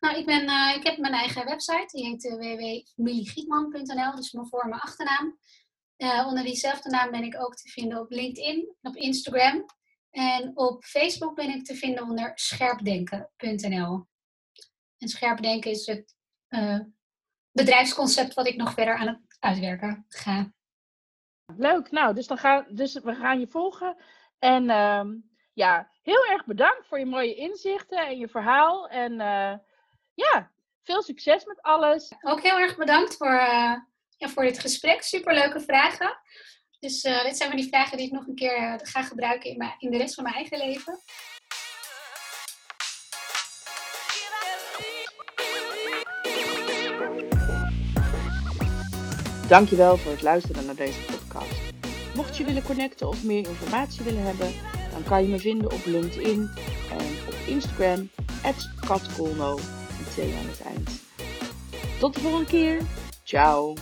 Nou, 0.00 0.16
ik, 0.18 0.26
ben, 0.26 0.46
eh, 0.46 0.74
ik 0.76 0.84
heb 0.84 0.98
mijn 0.98 1.12
eigen 1.12 1.44
website. 1.44 1.88
Die 1.96 2.04
heet 2.06 2.24
uh, 2.24 2.34
www.familiegietman.nl. 2.34 4.16
Dus 4.16 4.32
mijn 4.32 4.46
voor- 4.46 4.62
en 4.62 4.68
mijn 4.68 4.80
achternaam. 4.80 5.38
Eh, 5.96 6.26
onder 6.26 6.44
diezelfde 6.44 6.90
naam 6.90 7.10
ben 7.10 7.22
ik 7.22 7.40
ook 7.42 7.54
te 7.54 7.68
vinden 7.68 7.98
op 8.00 8.10
LinkedIn, 8.10 8.76
op 8.82 8.96
Instagram. 8.96 9.64
En 10.10 10.50
op 10.54 10.84
Facebook 10.84 11.34
ben 11.34 11.48
ik 11.50 11.64
te 11.64 11.74
vinden 11.74 12.02
onder 12.04 12.32
scherpdenken.nl. 12.34 14.06
En 14.98 15.08
scherpdenken 15.08 15.70
is 15.70 15.86
het 15.86 16.16
eh, 16.48 16.80
bedrijfsconcept 17.52 18.34
wat 18.34 18.46
ik 18.46 18.56
nog 18.56 18.72
verder 18.72 18.94
aan 18.96 19.06
het 19.06 19.36
uitwerken 19.38 20.04
ga. 20.08 20.52
leuk. 21.56 21.90
Nou, 21.90 22.14
dus, 22.14 22.26
dan 22.26 22.38
gaan, 22.38 22.66
dus 22.70 22.94
we 22.94 23.14
gaan 23.14 23.40
je 23.40 23.46
volgen. 23.48 23.96
En 24.38 24.70
ehm, 24.70 25.16
ja, 25.52 25.90
heel 26.08 26.26
erg 26.30 26.44
bedankt 26.44 26.86
voor 26.86 26.98
je 26.98 27.06
mooie 27.06 27.34
inzichten 27.34 28.06
en 28.06 28.18
je 28.18 28.28
verhaal. 28.28 28.88
En 28.88 29.20
eh, 29.20 29.54
ja, 30.14 30.50
veel 30.82 31.02
succes 31.02 31.44
met 31.44 31.62
alles. 31.62 32.12
Ook 32.22 32.42
heel 32.42 32.58
erg 32.58 32.76
bedankt 32.76 33.16
voor, 33.16 33.38
eh, 33.38 33.74
ja, 34.16 34.28
voor 34.28 34.42
dit 34.42 34.58
gesprek. 34.58 35.02
Superleuke 35.02 35.60
vragen. 35.60 36.18
Dus 36.80 37.02
eh, 37.02 37.24
dit 37.24 37.36
zijn 37.36 37.48
van 37.48 37.58
die 37.58 37.68
vragen 37.68 37.96
die 37.96 38.06
ik 38.06 38.12
nog 38.12 38.26
een 38.26 38.34
keer 38.34 38.80
ga 38.82 39.02
gebruiken 39.02 39.50
in, 39.50 39.56
mijn, 39.56 39.74
in 39.78 39.90
de 39.90 39.96
rest 39.96 40.14
van 40.14 40.24
mijn 40.24 40.36
eigen 40.36 40.58
leven. 40.58 40.98
Dankjewel 49.48 49.96
voor 49.96 50.12
het 50.12 50.22
luisteren 50.22 50.66
naar 50.66 50.74
deze 50.74 51.00
podcast. 51.00 51.60
Mocht 52.14 52.36
je 52.36 52.44
willen 52.44 52.62
connecten 52.62 53.08
of 53.08 53.24
meer 53.24 53.48
informatie 53.48 54.04
willen 54.04 54.22
hebben, 54.22 54.77
dan 54.92 55.02
kan 55.02 55.22
je 55.22 55.28
me 55.28 55.38
vinden 55.38 55.72
op 55.72 55.84
LinkedIn 55.84 56.50
en 56.90 57.06
op 57.26 57.34
Instagram, 57.46 58.08
katkolno, 58.86 59.54
met 59.54 60.14
aan 60.38 60.48
het 60.48 60.62
eind. 60.62 60.90
Tot 61.98 62.14
de 62.14 62.20
volgende 62.20 62.46
keer. 62.46 62.80
Ciao. 63.22 63.74